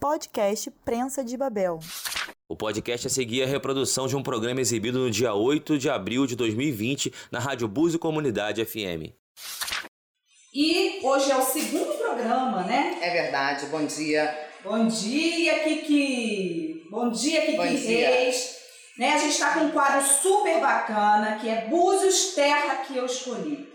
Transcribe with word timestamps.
Podcast 0.00 0.70
Prensa 0.84 1.24
de 1.24 1.36
Babel. 1.36 1.80
O 2.48 2.54
podcast 2.54 3.08
a 3.08 3.10
seguir 3.10 3.40
é 3.40 3.44
a 3.44 3.48
reprodução 3.48 4.06
de 4.06 4.14
um 4.14 4.22
programa 4.22 4.60
exibido 4.60 5.00
no 5.00 5.10
dia 5.10 5.34
8 5.34 5.76
de 5.76 5.90
abril 5.90 6.24
de 6.24 6.36
2020 6.36 7.12
na 7.32 7.40
Rádio 7.40 7.66
Búzio 7.66 7.98
Comunidade 7.98 8.64
FM. 8.64 9.10
E 10.54 11.00
hoje 11.02 11.32
é 11.32 11.36
o 11.36 11.42
segundo 11.42 11.98
programa, 11.98 12.62
né? 12.62 12.96
É 13.02 13.10
verdade, 13.10 13.66
bom 13.66 13.84
dia. 13.84 14.32
Bom 14.62 14.86
dia, 14.86 15.64
Kiki! 15.64 16.86
Bom 16.88 17.10
dia, 17.10 17.40
Kiki 17.40 17.56
Bom 17.56 17.66
dia. 17.66 18.08
Reis. 18.08 18.56
Né, 18.96 19.14
a 19.14 19.18
gente 19.18 19.32
está 19.32 19.54
com 19.54 19.64
um 19.64 19.70
quadro 19.72 20.06
super 20.06 20.60
bacana, 20.60 21.38
que 21.40 21.48
é 21.48 21.66
Búzios 21.66 22.34
Terra 22.36 22.84
que 22.84 22.96
eu 22.96 23.06
escolhi. 23.06 23.68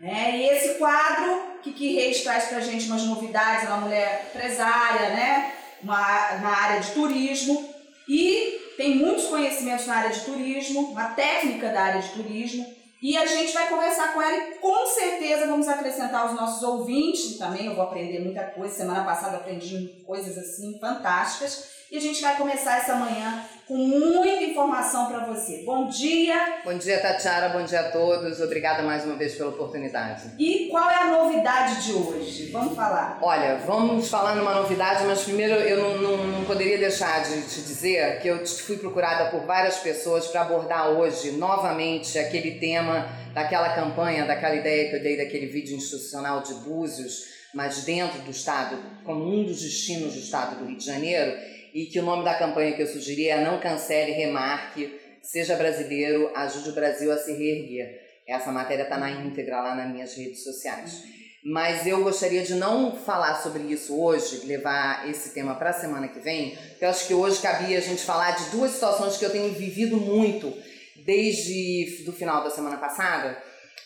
Né? 0.00 0.38
E 0.38 0.48
esse 0.48 0.78
quadro, 0.78 1.55
Kiki 1.66 1.94
Reis 1.94 2.22
traz 2.22 2.44
pra 2.44 2.60
gente 2.60 2.86
umas 2.86 3.02
novidades, 3.02 3.64
é 3.64 3.68
uma 3.68 3.78
mulher 3.78 4.30
empresária, 4.34 5.08
né? 5.10 5.52
Uma, 5.82 5.96
na 6.40 6.56
área 6.56 6.80
de 6.80 6.92
turismo. 6.92 7.74
E 8.08 8.60
tem 8.76 8.96
muitos 8.96 9.26
conhecimentos 9.26 9.86
na 9.86 9.96
área 9.96 10.10
de 10.10 10.20
turismo, 10.20 10.92
uma 10.92 11.08
técnica 11.10 11.70
da 11.70 11.82
área 11.82 12.00
de 12.00 12.10
turismo. 12.10 12.76
E 13.02 13.16
a 13.16 13.26
gente 13.26 13.52
vai 13.52 13.68
conversar 13.68 14.14
com 14.14 14.22
ela 14.22 14.36
e 14.36 14.54
com 14.54 14.86
certeza 14.86 15.46
vamos 15.46 15.68
acrescentar 15.68 16.22
aos 16.22 16.34
nossos 16.34 16.62
ouvintes 16.62 17.36
também. 17.36 17.66
Eu 17.66 17.74
vou 17.74 17.84
aprender 17.84 18.20
muita 18.20 18.44
coisa. 18.44 18.74
Semana 18.74 19.04
passada 19.04 19.36
aprendi 19.36 20.02
coisas 20.06 20.38
assim 20.38 20.78
fantásticas. 20.78 21.68
E 21.90 21.96
a 21.96 22.00
gente 22.00 22.22
vai 22.22 22.36
começar 22.36 22.78
essa 22.78 22.94
manhã 22.94 23.44
com 23.66 23.76
muita 23.76 24.44
informação 24.44 25.06
para 25.06 25.26
você. 25.26 25.64
Bom 25.64 25.88
dia! 25.88 26.60
Bom 26.64 26.78
dia, 26.78 27.00
Tatiara, 27.00 27.48
bom 27.48 27.64
dia 27.64 27.80
a 27.80 27.90
todos. 27.90 28.40
Obrigada 28.40 28.80
mais 28.84 29.04
uma 29.04 29.16
vez 29.16 29.34
pela 29.34 29.50
oportunidade. 29.50 30.30
E 30.38 30.68
qual 30.70 30.88
é 30.88 31.02
a 31.02 31.06
novidade 31.06 31.84
de 31.84 31.92
hoje? 31.92 32.50
Vamos 32.52 32.76
falar. 32.76 33.18
Olha, 33.20 33.56
vamos 33.66 34.08
falar 34.08 34.36
numa 34.36 34.54
novidade, 34.54 35.04
mas 35.04 35.24
primeiro 35.24 35.54
eu 35.54 35.78
não, 35.78 35.98
não, 35.98 36.26
não 36.28 36.44
poderia 36.44 36.78
deixar 36.78 37.24
de 37.24 37.42
te 37.42 37.60
dizer 37.62 38.20
que 38.20 38.28
eu 38.28 38.46
fui 38.46 38.76
procurada 38.76 39.30
por 39.30 39.40
várias 39.40 39.78
pessoas 39.78 40.28
para 40.28 40.42
abordar 40.42 40.90
hoje 40.90 41.32
novamente 41.32 42.16
aquele 42.20 42.60
tema 42.60 43.08
daquela 43.34 43.70
campanha, 43.70 44.24
daquela 44.24 44.54
ideia 44.54 44.90
que 44.90 44.96
eu 44.96 45.02
dei 45.02 45.16
daquele 45.16 45.46
vídeo 45.46 45.76
institucional 45.76 46.40
de 46.40 46.54
Búzios, 46.54 47.34
mas 47.52 47.82
dentro 47.82 48.20
do 48.20 48.30
Estado, 48.30 48.78
como 49.04 49.24
um 49.24 49.42
dos 49.42 49.60
destinos 49.60 50.14
do 50.14 50.20
Estado 50.20 50.56
do 50.56 50.66
Rio 50.66 50.78
de 50.78 50.84
Janeiro, 50.84 51.55
e 51.76 51.84
que 51.84 52.00
o 52.00 52.02
nome 52.02 52.24
da 52.24 52.32
campanha 52.32 52.72
que 52.72 52.80
eu 52.80 52.86
sugeri 52.86 53.28
é 53.28 53.38
Não 53.44 53.60
Cancele, 53.60 54.12
Remarque, 54.12 54.98
Seja 55.20 55.56
Brasileiro, 55.56 56.30
Ajude 56.34 56.70
o 56.70 56.72
Brasil 56.72 57.12
a 57.12 57.18
se 57.18 57.34
reerguer. 57.34 58.00
Essa 58.26 58.50
matéria 58.50 58.84
está 58.84 58.96
na 58.96 59.10
íntegra 59.10 59.60
lá 59.60 59.74
nas 59.74 59.92
minhas 59.92 60.16
redes 60.16 60.42
sociais. 60.42 61.02
Mas 61.44 61.86
eu 61.86 62.02
gostaria 62.02 62.42
de 62.42 62.54
não 62.54 62.96
falar 62.96 63.42
sobre 63.42 63.64
isso 63.64 63.94
hoje, 63.94 64.46
levar 64.46 65.06
esse 65.10 65.34
tema 65.34 65.54
para 65.54 65.68
a 65.68 65.74
semana 65.74 66.08
que 66.08 66.18
vem, 66.18 66.56
porque 66.70 66.84
eu 66.86 66.88
acho 66.88 67.06
que 67.06 67.12
hoje 67.12 67.42
cabia 67.42 67.76
a 67.76 67.82
gente 67.82 68.02
falar 68.02 68.30
de 68.30 68.48
duas 68.52 68.70
situações 68.70 69.18
que 69.18 69.26
eu 69.26 69.30
tenho 69.30 69.52
vivido 69.52 69.98
muito 69.98 70.56
desde 71.04 72.04
do 72.06 72.12
final 72.14 72.42
da 72.42 72.48
semana 72.48 72.78
passada. 72.78 73.36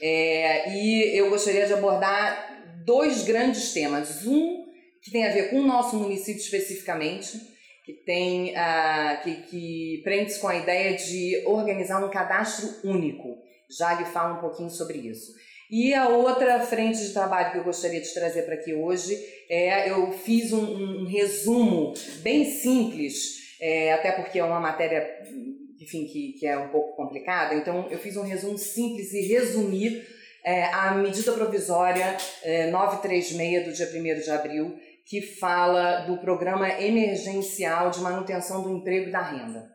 É, 0.00 0.72
e 0.72 1.18
eu 1.18 1.28
gostaria 1.28 1.66
de 1.66 1.72
abordar 1.72 2.62
dois 2.86 3.24
grandes 3.24 3.72
temas. 3.72 4.24
Um 4.24 4.64
que 5.02 5.10
tem 5.10 5.26
a 5.26 5.32
ver 5.32 5.50
com 5.50 5.60
o 5.60 5.66
nosso 5.66 5.96
município 5.96 6.40
especificamente, 6.40 7.49
que 7.90 8.04
tem 8.04 8.50
uh, 8.50 9.22
que, 9.22 9.34
que 9.42 10.00
prende-se 10.04 10.38
com 10.38 10.48
a 10.48 10.56
ideia 10.56 10.96
de 10.96 11.42
organizar 11.46 12.04
um 12.04 12.10
cadastro 12.10 12.88
único. 12.88 13.38
Já 13.68 13.94
lhe 13.94 14.04
falo 14.04 14.36
um 14.36 14.40
pouquinho 14.40 14.70
sobre 14.70 14.98
isso. 14.98 15.32
E 15.70 15.94
a 15.94 16.08
outra 16.08 16.60
frente 16.60 16.98
de 16.98 17.12
trabalho 17.12 17.52
que 17.52 17.58
eu 17.58 17.64
gostaria 17.64 18.00
de 18.00 18.12
trazer 18.12 18.42
para 18.42 18.54
aqui 18.54 18.74
hoje 18.74 19.16
é 19.48 19.90
eu 19.90 20.12
fiz 20.12 20.52
um, 20.52 21.02
um 21.02 21.06
resumo 21.06 21.94
bem 22.22 22.44
simples, 22.44 23.56
é, 23.60 23.92
até 23.92 24.10
porque 24.12 24.38
é 24.40 24.44
uma 24.44 24.58
matéria 24.58 25.08
enfim, 25.80 26.06
que, 26.06 26.32
que 26.34 26.46
é 26.46 26.58
um 26.58 26.68
pouco 26.68 26.94
complicada, 26.94 27.54
então 27.54 27.88
eu 27.90 27.98
fiz 27.98 28.16
um 28.16 28.22
resumo 28.22 28.58
simples 28.58 29.12
e 29.12 29.22
resumi 29.22 30.04
é, 30.44 30.64
a 30.64 30.94
medida 30.94 31.32
provisória 31.32 32.16
é, 32.42 32.70
936 32.70 33.64
do 33.66 33.72
dia 33.72 33.88
1 33.88 34.20
de 34.20 34.30
abril, 34.30 34.78
que 35.10 35.20
fala 35.40 36.02
do 36.02 36.18
programa 36.18 36.68
emergencial 36.80 37.90
de 37.90 37.98
manutenção 37.98 38.62
do 38.62 38.70
emprego 38.70 39.08
e 39.08 39.12
da 39.12 39.20
renda. 39.20 39.68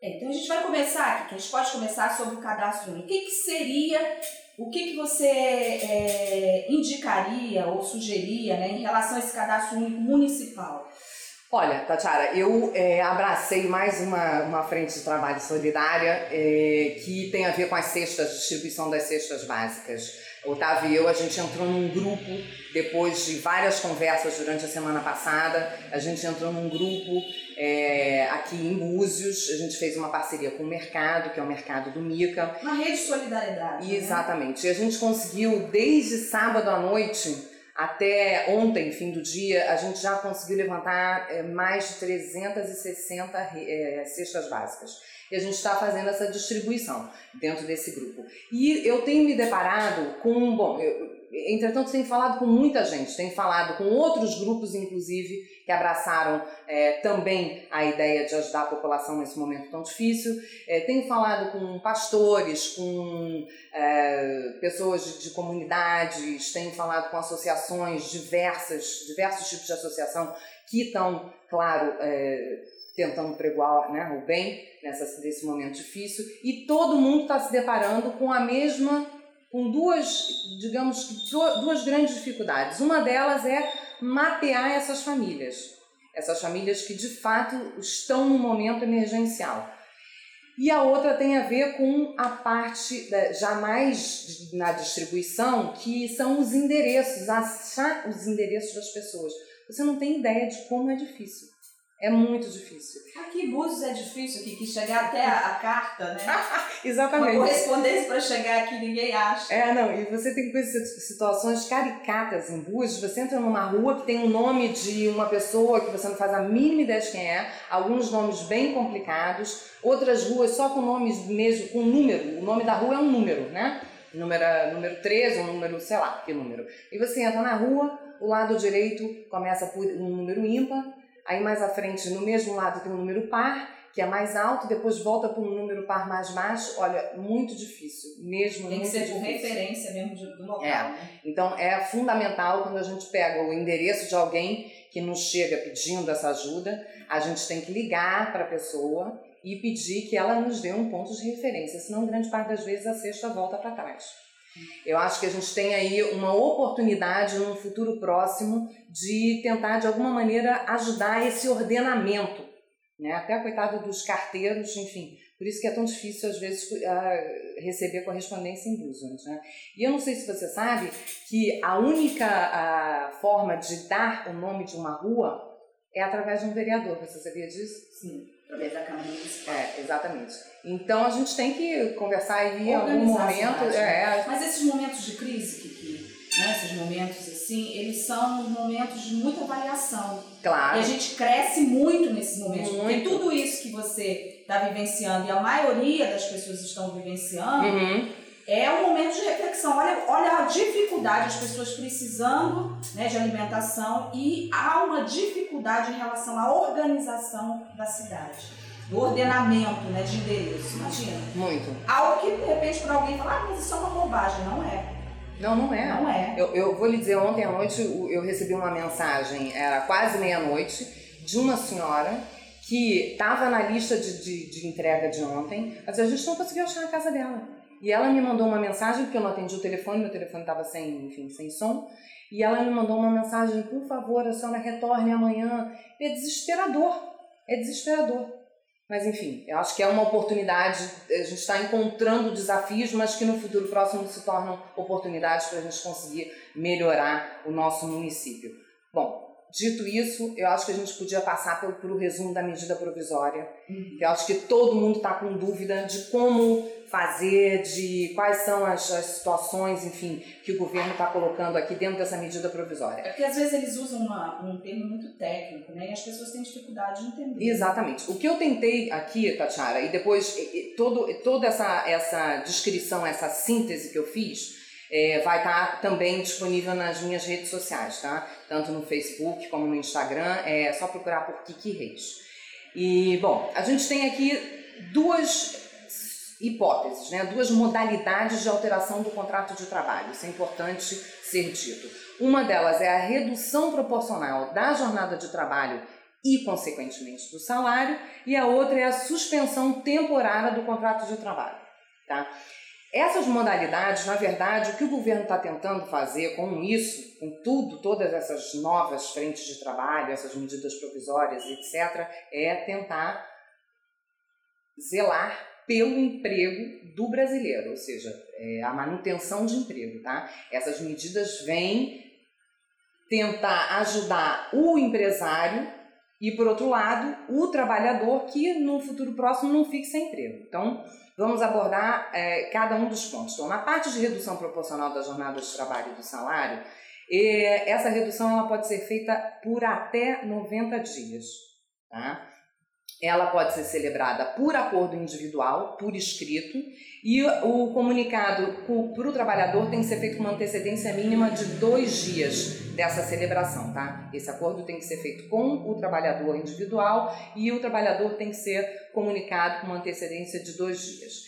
É, 0.00 0.16
então 0.16 0.30
a 0.30 0.32
gente 0.32 0.48
vai 0.48 0.62
começar 0.62 1.04
aqui, 1.04 1.28
que 1.28 1.34
a 1.34 1.38
gente 1.38 1.50
pode 1.50 1.70
começar 1.72 2.16
sobre 2.16 2.36
o 2.36 2.40
cadastro 2.40 2.92
único. 2.92 3.04
O 3.04 3.08
que, 3.08 3.20
que 3.20 3.30
seria, 3.30 4.00
o 4.56 4.70
que, 4.70 4.84
que 4.84 4.96
você 4.96 5.26
é, 5.26 6.72
indicaria 6.72 7.66
ou 7.66 7.82
sugeria 7.82 8.56
né, 8.56 8.70
em 8.70 8.80
relação 8.80 9.16
a 9.16 9.18
esse 9.18 9.36
cadastro 9.36 9.76
único 9.76 10.00
municipal? 10.00 10.90
Olha, 11.52 11.80
Tatiara, 11.80 12.34
eu 12.34 12.72
é, 12.74 13.02
abracei 13.02 13.66
mais 13.68 14.00
uma, 14.00 14.42
uma 14.44 14.62
frente 14.62 14.94
de 14.94 15.00
trabalho 15.00 15.40
solidária 15.40 16.28
é, 16.30 16.96
que 17.04 17.30
tem 17.30 17.44
a 17.44 17.50
ver 17.50 17.68
com 17.68 17.74
as 17.74 17.86
cestas, 17.86 18.38
distribuição 18.38 18.88
das 18.88 19.02
cestas 19.02 19.44
básicas. 19.44 20.27
Otávio 20.52 20.90
e 20.90 20.96
eu, 20.96 21.08
a 21.08 21.12
gente 21.12 21.38
entrou 21.38 21.66
num 21.66 21.88
grupo, 21.88 22.24
depois 22.72 23.26
de 23.26 23.38
várias 23.38 23.80
conversas 23.80 24.38
durante 24.38 24.64
a 24.64 24.68
semana 24.68 25.00
passada, 25.00 25.72
a 25.90 25.98
gente 25.98 26.24
entrou 26.26 26.52
num 26.52 26.68
grupo 26.68 27.22
é, 27.56 28.28
aqui 28.30 28.56
em 28.56 28.74
Búzios, 28.74 29.50
a 29.50 29.56
gente 29.56 29.76
fez 29.76 29.96
uma 29.96 30.10
parceria 30.10 30.50
com 30.52 30.62
o 30.62 30.66
mercado, 30.66 31.32
que 31.32 31.40
é 31.40 31.42
o 31.42 31.46
mercado 31.46 31.90
do 31.90 32.00
Mica. 32.00 32.56
Uma 32.62 32.74
rede 32.74 32.92
de 32.92 32.98
solidariedade. 32.98 33.86
Né? 33.86 33.96
Exatamente. 33.96 34.66
E 34.66 34.70
a 34.70 34.74
gente 34.74 34.98
conseguiu, 34.98 35.68
desde 35.72 36.18
sábado 36.18 36.68
à 36.68 36.78
noite 36.78 37.47
até 37.78 38.46
ontem, 38.48 38.90
fim 38.90 39.12
do 39.12 39.22
dia, 39.22 39.70
a 39.70 39.76
gente 39.76 40.00
já 40.00 40.16
conseguiu 40.16 40.56
levantar 40.56 41.32
é, 41.32 41.44
mais 41.44 41.90
de 41.90 41.94
360 42.00 43.38
é, 43.38 44.04
cestas 44.04 44.50
básicas 44.50 44.90
e 45.30 45.36
a 45.36 45.38
gente 45.38 45.54
está 45.54 45.76
fazendo 45.76 46.08
essa 46.08 46.26
distribuição 46.28 47.08
dentro 47.40 47.64
desse 47.68 47.92
grupo. 47.92 48.26
E 48.50 48.84
eu 48.84 49.02
tenho 49.02 49.24
me 49.24 49.36
deparado 49.36 50.20
com, 50.22 50.56
bom, 50.56 50.80
eu, 50.80 51.18
entretanto 51.30 51.92
tenho 51.92 52.04
falado 52.04 52.40
com 52.40 52.46
muita 52.46 52.84
gente, 52.84 53.16
tenho 53.16 53.30
falado 53.30 53.78
com 53.78 53.84
outros 53.84 54.40
grupos, 54.40 54.74
inclusive, 54.74 55.46
que 55.68 55.72
abraçaram 55.72 56.42
é, 56.66 56.92
também 57.02 57.68
a 57.70 57.84
ideia 57.84 58.24
de 58.24 58.34
ajudar 58.34 58.62
a 58.62 58.66
população 58.68 59.18
nesse 59.18 59.38
momento 59.38 59.70
tão 59.70 59.82
difícil. 59.82 60.40
É, 60.66 60.80
tenho 60.80 61.06
falado 61.06 61.52
com 61.52 61.78
pastores, 61.80 62.68
com 62.68 63.46
é, 63.74 64.54
pessoas 64.62 65.04
de, 65.04 65.24
de, 65.24 65.30
comunidades, 65.32 66.54
tenho 66.54 66.70
falado 66.70 67.10
com 67.10 67.18
associações 67.18 68.10
diversas, 68.10 69.04
diversos 69.06 69.50
tipos 69.50 69.66
de 69.66 69.72
associação 69.74 70.34
que 70.70 70.84
estão, 70.84 71.30
claro, 71.50 71.96
é, 72.00 72.62
tentando 72.96 73.36
pregoar 73.36 73.92
né, 73.92 74.18
o 74.18 74.24
bem 74.24 74.66
nessa, 74.82 75.20
nesse 75.20 75.44
momento 75.44 75.74
difícil, 75.74 76.24
e 76.42 76.64
todo 76.66 76.96
mundo 76.96 77.24
está 77.24 77.40
se 77.40 77.52
deparando 77.52 78.12
com 78.12 78.32
a 78.32 78.40
mesma, 78.40 79.04
com 79.52 79.70
duas, 79.70 80.28
digamos, 80.58 81.30
duas 81.30 81.84
grandes 81.84 82.14
dificuldades. 82.14 82.80
Uma 82.80 83.02
delas 83.02 83.44
é 83.44 83.87
mapear 84.00 84.72
essas 84.72 85.02
famílias, 85.02 85.74
essas 86.14 86.40
famílias 86.40 86.82
que 86.82 86.94
de 86.94 87.08
fato 87.08 87.56
estão 87.78 88.28
no 88.28 88.38
momento 88.38 88.82
emergencial. 88.82 89.74
E 90.58 90.72
a 90.72 90.82
outra 90.82 91.14
tem 91.14 91.36
a 91.36 91.46
ver 91.46 91.76
com 91.76 92.14
a 92.18 92.30
parte 92.30 93.08
da, 93.08 93.32
já 93.32 93.54
mais 93.54 94.52
na 94.52 94.72
distribuição, 94.72 95.72
que 95.74 96.08
são 96.08 96.40
os 96.40 96.52
endereços, 96.52 97.28
achar 97.28 98.08
os 98.08 98.26
endereços 98.26 98.74
das 98.74 98.88
pessoas. 98.88 99.32
Você 99.68 99.84
não 99.84 99.98
tem 99.98 100.18
ideia 100.18 100.48
de 100.48 100.68
como 100.68 100.90
é 100.90 100.96
difícil. 100.96 101.48
É 102.00 102.08
muito 102.08 102.48
difícil. 102.48 103.00
Aqui 103.20 103.46
em 103.46 103.50
Búzios 103.50 103.82
é 103.82 103.92
difícil, 103.92 104.44
que, 104.44 104.54
que 104.54 104.64
chegar 104.64 105.06
até 105.06 105.24
a, 105.26 105.38
a 105.38 105.54
carta, 105.56 106.14
né? 106.14 106.24
Exatamente. 106.84 107.36
Uma 107.36 107.46
correspondência 107.48 108.04
para 108.06 108.20
chegar 108.20 108.62
aqui 108.62 108.78
ninguém 108.78 109.12
acha. 109.12 109.52
É, 109.52 109.74
não, 109.74 109.92
e 109.92 110.04
você 110.04 110.32
tem 110.32 110.52
coisas, 110.52 111.04
situações 111.04 111.68
caricatas 111.68 112.50
em 112.50 112.60
Búzios. 112.60 113.00
Você 113.00 113.22
entra 113.22 113.40
numa 113.40 113.64
rua 113.64 113.96
que 113.96 114.06
tem 114.06 114.22
o 114.22 114.26
um 114.26 114.28
nome 114.28 114.68
de 114.68 115.08
uma 115.08 115.26
pessoa 115.26 115.80
que 115.80 115.90
você 115.90 116.08
não 116.08 116.14
faz 116.14 116.32
a 116.34 116.42
mínima 116.42 116.82
ideia 116.82 117.00
de 117.00 117.10
quem 117.10 117.28
é, 117.28 117.50
alguns 117.68 118.12
nomes 118.12 118.42
bem 118.42 118.74
complicados, 118.74 119.64
outras 119.82 120.22
ruas 120.30 120.52
só 120.52 120.68
com 120.68 120.80
nomes 120.80 121.26
mesmo, 121.26 121.66
com 121.70 121.82
número. 121.82 122.38
O 122.38 122.42
nome 122.42 122.62
da 122.62 122.74
rua 122.74 122.94
é 122.94 122.98
um 122.98 123.10
número, 123.10 123.50
né? 123.50 123.80
Número, 124.14 124.44
número 124.72 125.02
13, 125.02 125.40
um 125.40 125.46
número, 125.46 125.80
sei 125.80 125.96
lá, 125.96 126.22
que 126.24 126.32
número. 126.32 126.64
E 126.92 126.96
você 126.96 127.24
entra 127.24 127.42
na 127.42 127.56
rua, 127.56 127.98
o 128.20 128.28
lado 128.28 128.56
direito 128.56 129.28
começa 129.28 129.66
por 129.66 129.84
um 129.84 130.08
número 130.08 130.46
ímpar, 130.46 130.97
Aí 131.28 131.40
mais 131.42 131.62
à 131.62 131.68
frente, 131.68 132.08
no 132.10 132.22
mesmo 132.22 132.54
lado, 132.54 132.80
tem 132.80 132.90
um 132.90 132.96
número 132.96 133.28
par, 133.28 133.76
que 133.92 134.00
é 134.00 134.06
mais 134.06 134.34
alto, 134.34 134.66
depois 134.66 134.98
volta 135.00 135.28
para 135.28 135.42
um 135.42 135.50
número 135.50 135.82
par 135.86 136.08
mais 136.08 136.30
baixo. 136.30 136.74
Olha, 136.78 137.12
muito 137.16 137.54
difícil, 137.54 138.12
mesmo 138.20 138.68
Tem 138.70 138.80
que 138.80 138.86
ser 138.86 139.08
por 139.10 139.20
referência 139.20 139.92
mesmo 139.92 140.16
do 140.16 140.46
local. 140.46 140.64
É. 140.64 140.88
Né? 140.88 141.10
Então 141.26 141.58
é 141.58 141.80
fundamental 141.84 142.62
quando 142.62 142.78
a 142.78 142.82
gente 142.82 143.06
pega 143.10 143.42
o 143.42 143.52
endereço 143.52 144.08
de 144.08 144.14
alguém 144.14 144.72
que 144.90 145.02
nos 145.02 145.18
chega 145.18 145.58
pedindo 145.58 146.10
essa 146.10 146.30
ajuda, 146.30 146.86
a 147.10 147.20
gente 147.20 147.46
tem 147.46 147.60
que 147.60 147.70
ligar 147.70 148.32
para 148.32 148.44
a 148.44 148.48
pessoa 148.48 149.22
e 149.44 149.56
pedir 149.56 150.08
que 150.08 150.16
ela 150.16 150.40
nos 150.40 150.62
dê 150.62 150.72
um 150.72 150.90
ponto 150.90 151.14
de 151.14 151.30
referência, 151.30 151.78
senão 151.78 152.06
grande 152.06 152.30
parte 152.30 152.48
das 152.48 152.64
vezes 152.64 152.86
a 152.86 152.94
cesta 152.94 153.28
volta 153.28 153.58
para 153.58 153.72
trás. 153.72 154.27
Eu 154.84 154.98
acho 154.98 155.20
que 155.20 155.26
a 155.26 155.30
gente 155.30 155.54
tem 155.54 155.74
aí 155.74 156.02
uma 156.12 156.34
oportunidade 156.34 157.38
num 157.38 157.54
futuro 157.56 158.00
próximo 158.00 158.68
de 158.90 159.40
tentar 159.42 159.78
de 159.78 159.86
alguma 159.86 160.10
maneira 160.10 160.64
ajudar 160.68 161.26
esse 161.26 161.48
ordenamento, 161.48 162.44
né? 162.98 163.12
Até 163.12 163.38
coitado 163.40 163.84
dos 163.86 164.02
carteiros, 164.02 164.76
enfim. 164.76 165.16
Por 165.38 165.46
isso 165.46 165.60
que 165.60 165.68
é 165.68 165.70
tão 165.70 165.84
difícil 165.84 166.28
às 166.28 166.40
vezes 166.40 166.68
uh, 166.70 167.60
receber 167.60 168.02
correspondência 168.02 168.68
em 168.68 168.76
Business, 168.76 169.24
né? 169.24 169.40
E 169.76 169.86
eu 169.86 169.92
não 169.92 170.00
sei 170.00 170.16
se 170.16 170.26
você 170.26 170.48
sabe 170.48 170.90
que 171.28 171.60
a 171.62 171.78
única 171.78 172.26
uh, 172.26 173.20
forma 173.20 173.54
de 173.56 173.88
dar 173.88 174.28
o 174.28 174.32
nome 174.32 174.64
de 174.64 174.74
uma 174.74 174.96
rua 174.96 175.46
é 175.94 176.02
através 176.02 176.40
de 176.40 176.46
um 176.46 176.52
vereador. 176.52 176.98
Você 176.98 177.20
sabia 177.20 177.46
disso? 177.46 178.00
Sim, 178.00 178.26
através 178.48 178.72
da 178.72 178.80
Câmara 178.80 179.06
Municipal. 179.06 179.54
É, 179.54 179.74
exatamente. 179.78 180.34
Então 180.64 181.04
a 181.04 181.10
gente 181.10 181.36
tem 181.36 181.52
que 181.52 181.90
conversar 181.90 182.36
aí 182.36 182.68
em 182.68 182.74
algum 182.74 183.04
momento. 183.04 183.64
É, 183.64 184.16
né? 184.16 184.24
Mas 184.26 184.42
esses 184.42 184.62
momentos 184.64 185.04
de 185.04 185.12
crise, 185.12 185.68
que, 185.68 186.40
né, 186.40 186.56
esses 186.56 186.76
momentos 186.78 187.28
assim, 187.28 187.78
eles 187.78 188.06
são 188.06 188.44
momentos 188.44 189.02
de 189.02 189.14
muita 189.16 189.44
variação. 189.44 190.24
Claro. 190.42 190.78
E 190.78 190.80
a 190.80 190.84
gente 190.84 191.14
cresce 191.14 191.60
muito 191.60 192.12
nesses 192.12 192.38
momentos. 192.38 192.72
Muito. 192.72 192.84
Porque 192.84 193.00
tudo 193.00 193.32
isso 193.32 193.62
que 193.62 193.70
você 193.70 194.38
está 194.40 194.60
vivenciando 194.60 195.28
e 195.28 195.30
a 195.30 195.40
maioria 195.40 196.06
das 196.06 196.24
pessoas 196.24 196.60
estão 196.60 196.90
vivenciando. 196.92 197.66
Uhum. 197.66 198.12
É 198.48 198.70
um 198.70 198.88
momento 198.88 199.14
de 199.14 199.20
reflexão. 199.26 199.76
Olha, 199.76 200.04
olha 200.08 200.38
a 200.38 200.42
dificuldade, 200.46 201.26
as 201.26 201.36
pessoas 201.36 201.74
precisando 201.74 202.78
né, 202.94 203.06
de 203.06 203.18
alimentação 203.18 204.10
e 204.14 204.48
há 204.50 204.84
uma 204.84 205.04
dificuldade 205.04 205.92
em 205.92 205.98
relação 205.98 206.38
à 206.38 206.50
organização 206.50 207.66
da 207.76 207.84
cidade, 207.84 208.46
do 208.88 208.98
ordenamento 208.98 209.84
né, 209.92 210.02
de 210.02 210.16
endereço. 210.16 210.78
Imagina. 210.78 211.20
Muito. 211.34 211.76
Algo 211.86 212.22
que 212.22 212.36
de 212.36 212.44
repente 212.46 212.80
para 212.80 212.94
alguém 212.94 213.18
falar, 213.18 213.36
ah, 213.36 213.46
mas 213.50 213.60
isso 213.60 213.74
é 213.74 213.76
uma 213.76 213.90
bobagem. 213.90 214.42
Não 214.46 214.64
é. 214.64 214.94
Não, 215.38 215.54
não 215.54 215.74
é. 215.74 215.86
Não 215.86 216.08
é. 216.08 216.34
Eu, 216.38 216.54
eu 216.54 216.74
vou 216.74 216.86
lhe 216.86 216.96
dizer, 216.96 217.16
ontem 217.16 217.44
à 217.44 217.52
noite 217.52 217.82
eu 217.82 218.22
recebi 218.22 218.54
uma 218.54 218.70
mensagem, 218.70 219.54
era 219.54 219.82
quase 219.82 220.16
meia-noite, 220.16 220.86
de 221.22 221.38
uma 221.38 221.54
senhora 221.54 222.18
que 222.62 223.12
estava 223.12 223.50
na 223.50 223.64
lista 223.64 223.94
de, 223.98 224.24
de, 224.24 224.50
de 224.50 224.66
entrega 224.66 225.10
de 225.10 225.22
ontem, 225.22 225.76
mas 225.86 225.98
a 225.98 226.06
gente 226.06 226.24
não 226.24 226.34
conseguiu 226.34 226.64
achar 226.64 226.84
a 226.84 226.88
casa 226.88 227.10
dela. 227.10 227.57
E 227.80 227.92
ela 227.92 228.08
me 228.08 228.20
mandou 228.20 228.46
uma 228.46 228.58
mensagem, 228.58 229.04
porque 229.04 229.16
eu 229.16 229.22
não 229.22 229.30
atendi 229.30 229.54
o 229.54 229.60
telefone, 229.60 230.00
meu 230.00 230.10
telefone 230.10 230.42
estava 230.42 230.64
sem, 230.64 231.06
enfim, 231.06 231.28
sem 231.28 231.50
som. 231.50 231.88
E 232.30 232.42
ela 232.42 232.62
me 232.62 232.70
mandou 232.70 232.98
uma 232.98 233.10
mensagem, 233.10 233.62
por 233.62 233.86
favor, 233.86 234.26
a 234.26 234.32
senhora 234.32 234.58
retorne 234.58 235.12
amanhã. 235.12 235.72
É 236.00 236.08
desesperador, 236.10 237.00
é 237.48 237.56
desesperador. 237.56 238.38
Mas 238.88 239.04
enfim, 239.04 239.44
eu 239.46 239.58
acho 239.58 239.76
que 239.76 239.82
é 239.82 239.86
uma 239.86 240.02
oportunidade, 240.02 240.82
a 241.10 241.22
gente 241.22 241.34
está 241.34 241.60
encontrando 241.60 242.32
desafios, 242.32 242.92
mas 242.92 243.16
que 243.16 243.24
no 243.24 243.38
futuro 243.38 243.68
próximo 243.68 244.06
se 244.08 244.24
tornam 244.24 244.62
oportunidades 244.76 245.48
para 245.48 245.58
a 245.58 245.62
gente 245.62 245.82
conseguir 245.82 246.32
melhorar 246.56 247.42
o 247.44 247.50
nosso 247.50 247.86
município. 247.86 248.50
Bom, 248.92 249.27
dito 249.50 249.86
isso, 249.86 250.34
eu 250.36 250.48
acho 250.48 250.66
que 250.66 250.72
a 250.72 250.74
gente 250.74 250.92
podia 250.94 251.20
passar 251.20 251.60
pelo, 251.60 251.74
pelo 251.74 251.96
resumo 251.96 252.34
da 252.34 252.42
medida 252.42 252.76
provisória. 252.76 253.48
Uhum. 253.68 253.96
Eu 254.00 254.08
acho 254.10 254.26
que 254.26 254.34
todo 254.34 254.76
mundo 254.76 254.96
está 254.96 255.14
com 255.14 255.36
dúvida 255.36 255.82
de 255.82 256.10
como 256.10 256.68
fazer, 256.88 257.62
de 257.62 258.12
quais 258.14 258.38
são 258.38 258.64
as, 258.64 258.90
as 258.90 259.04
situações, 259.04 259.84
enfim, 259.84 260.22
que 260.42 260.52
o 260.52 260.58
governo 260.58 260.92
está 260.92 261.06
colocando 261.06 261.56
aqui 261.56 261.74
dentro 261.74 261.98
dessa 261.98 262.16
medida 262.16 262.48
provisória. 262.48 263.02
É 263.02 263.08
porque 263.08 263.24
às 263.24 263.36
vezes 263.36 263.52
eles 263.52 263.76
usam 263.76 264.00
uma, 264.00 264.42
um 264.42 264.58
termo 264.58 264.86
muito 264.86 265.10
técnico, 265.16 265.72
né? 265.72 265.90
E 265.90 265.92
as 265.92 266.00
pessoas 266.00 266.32
têm 266.32 266.42
dificuldade 266.42 267.02
de 267.02 267.08
entender. 267.08 267.44
Exatamente. 267.44 268.10
O 268.10 268.16
que 268.16 268.26
eu 268.26 268.36
tentei 268.36 268.90
aqui, 268.90 269.30
Tatiara, 269.32 269.80
e 269.80 269.90
depois 269.90 270.36
e, 270.36 270.40
e, 270.40 270.62
todo, 270.76 271.12
toda 271.22 271.46
essa, 271.46 271.88
essa 271.88 272.36
descrição, 272.38 273.06
essa 273.06 273.28
síntese 273.28 273.92
que 273.92 273.98
eu 273.98 274.06
fiz, 274.06 274.57
é, 274.90 275.20
vai 275.20 275.38
estar 275.38 275.72
tá 275.72 275.76
também 275.78 276.22
disponível 276.22 276.74
nas 276.74 277.02
minhas 277.02 277.24
redes 277.24 277.50
sociais, 277.50 278.00
tá? 278.00 278.28
Tanto 278.48 278.72
no 278.72 278.82
Facebook 278.82 279.48
como 279.48 279.66
no 279.66 279.74
Instagram, 279.74 280.36
é 280.44 280.72
só 280.72 280.86
procurar 280.86 281.26
por 281.26 281.42
Kiki 281.44 281.72
Reis. 281.72 282.26
E, 282.74 283.16
bom, 283.18 283.52
a 283.54 283.62
gente 283.62 283.88
tem 283.88 284.08
aqui 284.08 284.38
duas 284.92 285.68
hipóteses, 286.40 287.10
né? 287.10 287.24
duas 287.24 287.50
modalidades 287.50 288.42
de 288.42 288.48
alteração 288.48 289.02
do 289.02 289.10
contrato 289.10 289.54
de 289.54 289.66
trabalho. 289.66 290.12
Isso 290.12 290.26
é 290.26 290.28
importante 290.28 290.94
ser 290.94 291.52
dito. 291.52 291.88
Uma 292.20 292.44
delas 292.44 292.80
é 292.80 292.88
a 292.88 292.98
redução 292.98 293.72
proporcional 293.72 294.52
da 294.52 294.72
jornada 294.74 295.16
de 295.16 295.28
trabalho 295.28 295.82
e, 296.24 296.44
consequentemente, 296.44 297.30
do 297.30 297.38
salário, 297.38 297.98
e 298.26 298.36
a 298.36 298.46
outra 298.46 298.78
é 298.78 298.84
a 298.84 298.92
suspensão 298.92 299.80
temporária 299.80 300.52
do 300.52 300.62
contrato 300.62 301.06
de 301.06 301.16
trabalho. 301.16 301.58
Tá? 302.06 302.28
Essas 302.92 303.26
modalidades, 303.26 304.06
na 304.06 304.14
verdade, 304.14 304.70
o 304.70 304.76
que 304.76 304.84
o 304.84 304.90
governo 304.90 305.22
está 305.22 305.38
tentando 305.38 305.86
fazer 305.86 306.36
com 306.36 306.62
isso, 306.62 307.18
com 307.18 307.42
tudo, 307.42 307.82
todas 307.82 308.12
essas 308.14 308.54
novas 308.54 309.10
frentes 309.10 309.44
de 309.44 309.60
trabalho, 309.60 310.10
essas 310.10 310.34
medidas 310.34 310.74
provisórias, 310.74 311.44
etc., 311.44 312.08
é 312.32 312.54
tentar 312.64 313.28
zelar 314.80 315.46
pelo 315.66 315.98
emprego 315.98 316.94
do 316.96 317.10
brasileiro, 317.10 317.70
ou 317.70 317.76
seja, 317.76 318.10
é 318.38 318.62
a 318.62 318.72
manutenção 318.72 319.44
de 319.44 319.56
emprego, 319.56 320.02
tá? 320.02 320.32
Essas 320.50 320.80
medidas 320.80 321.42
vêm 321.42 322.08
tentar 323.10 323.78
ajudar 323.80 324.48
o 324.54 324.78
empresário 324.78 325.70
e, 326.20 326.32
por 326.32 326.46
outro 326.46 326.68
lado, 326.70 327.16
o 327.28 327.48
trabalhador 327.48 328.24
que 328.26 328.54
no 328.54 328.80
futuro 328.80 329.14
próximo 329.14 329.52
não 329.52 329.64
fique 329.66 329.84
sem 329.84 330.08
emprego. 330.08 330.44
Então, 330.46 330.82
vamos 331.18 331.42
abordar 331.42 332.10
é, 332.14 332.44
cada 332.44 332.76
um 332.76 332.88
dos 332.88 333.06
pontos. 333.06 333.34
Então, 333.34 333.48
na 333.48 333.58
parte 333.58 333.92
de 333.92 334.00
redução 334.00 334.36
proporcional 334.36 334.94
da 334.94 335.02
jornada 335.02 335.40
de 335.40 335.52
trabalho 335.52 335.92
e 335.92 335.96
do 335.96 336.02
salário, 336.02 336.62
é, 337.10 337.70
essa 337.70 337.88
redução 337.88 338.30
ela 338.30 338.46
pode 338.46 338.68
ser 338.68 338.86
feita 338.86 339.14
por 339.42 339.64
até 339.64 340.24
90 340.24 340.78
dias. 340.78 341.24
Tá? 341.90 342.24
ela 343.00 343.28
pode 343.28 343.54
ser 343.54 343.62
celebrada 343.62 344.24
por 344.24 344.56
acordo 344.56 344.96
individual, 344.96 345.76
por 345.76 345.94
escrito, 345.94 346.58
e 347.04 347.22
o 347.24 347.72
comunicado 347.72 348.64
para 348.64 349.08
o 349.08 349.12
trabalhador 349.12 349.70
tem 349.70 349.80
que 349.80 349.86
ser 349.86 350.00
feito 350.00 350.16
com 350.16 350.24
uma 350.24 350.32
antecedência 350.32 350.92
mínima 350.92 351.30
de 351.30 351.44
dois 351.60 352.02
dias 352.02 352.67
dessa 352.78 353.02
celebração, 353.02 353.74
tá? 353.74 354.08
Esse 354.14 354.30
acordo 354.30 354.64
tem 354.64 354.76
que 354.76 354.84
ser 354.84 355.02
feito 355.02 355.28
com 355.28 355.68
o 355.68 355.74
trabalhador 355.74 356.36
individual 356.36 357.12
e 357.34 357.50
o 357.50 357.58
trabalhador 357.58 358.14
tem 358.14 358.30
que 358.30 358.36
ser 358.36 358.62
comunicado 358.94 359.60
com 359.60 359.66
uma 359.66 359.78
antecedência 359.78 360.40
de 360.40 360.56
dois 360.56 360.80
dias. 360.80 361.24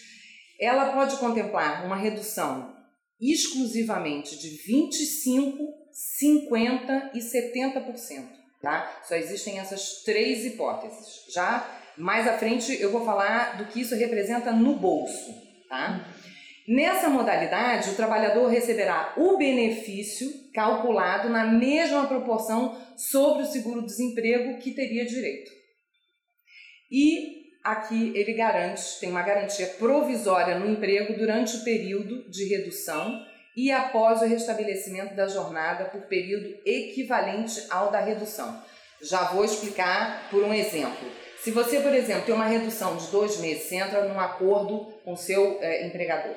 Ela 0.61 0.93
pode 0.93 1.17
contemplar 1.17 1.85
uma 1.85 1.97
redução 1.97 2.73
exclusivamente 3.20 4.38
de 4.38 4.49
25, 4.64 5.75
50 5.91 7.11
e 7.14 7.19
70% 7.19 8.38
tá? 8.62 9.00
Só 9.08 9.17
existem 9.17 9.58
essas 9.58 10.03
três 10.05 10.44
hipóteses. 10.44 11.25
Já 11.32 11.67
mais 11.96 12.29
à 12.29 12.39
frente 12.39 12.81
eu 12.81 12.93
vou 12.93 13.05
falar 13.05 13.56
do 13.56 13.65
que 13.65 13.81
isso 13.81 13.96
representa 13.96 14.53
no 14.53 14.77
bolso, 14.77 15.34
tá? 15.69 16.06
Nessa 16.69 17.08
modalidade, 17.08 17.91
o 17.91 17.96
trabalhador 17.96 18.46
receberá 18.48 19.15
o 19.17 19.36
benefício 19.36 20.31
calculado 20.52 21.28
na 21.28 21.44
mesma 21.44 22.06
proporção 22.06 22.76
sobre 22.96 23.42
o 23.42 23.46
seguro-desemprego 23.46 24.58
que 24.58 24.72
teria 24.72 25.06
direito. 25.06 25.50
E 26.90 27.40
aqui 27.62 28.12
ele 28.14 28.32
garante, 28.32 28.98
tem 29.00 29.10
uma 29.10 29.22
garantia 29.22 29.66
provisória 29.78 30.58
no 30.58 30.70
emprego 30.70 31.14
durante 31.14 31.56
o 31.56 31.64
período 31.64 32.28
de 32.28 32.44
redução 32.48 33.24
e 33.56 33.70
após 33.70 34.22
o 34.22 34.26
restabelecimento 34.26 35.14
da 35.14 35.28
jornada 35.28 35.84
por 35.86 36.02
período 36.02 36.56
equivalente 36.64 37.66
ao 37.70 37.90
da 37.90 38.00
redução. 38.00 38.62
Já 39.02 39.32
vou 39.32 39.44
explicar 39.44 40.28
por 40.30 40.42
um 40.42 40.52
exemplo. 40.52 41.08
Se 41.42 41.50
você, 41.50 41.80
por 41.80 41.94
exemplo, 41.94 42.26
tem 42.26 42.34
uma 42.34 42.46
redução 42.46 42.96
de 42.96 43.06
dois 43.06 43.38
meses, 43.38 43.64
você 43.64 43.76
entra 43.76 44.04
num 44.04 44.20
acordo 44.20 44.92
com 45.04 45.16
seu 45.16 45.58
é, 45.62 45.86
empregador. 45.86 46.34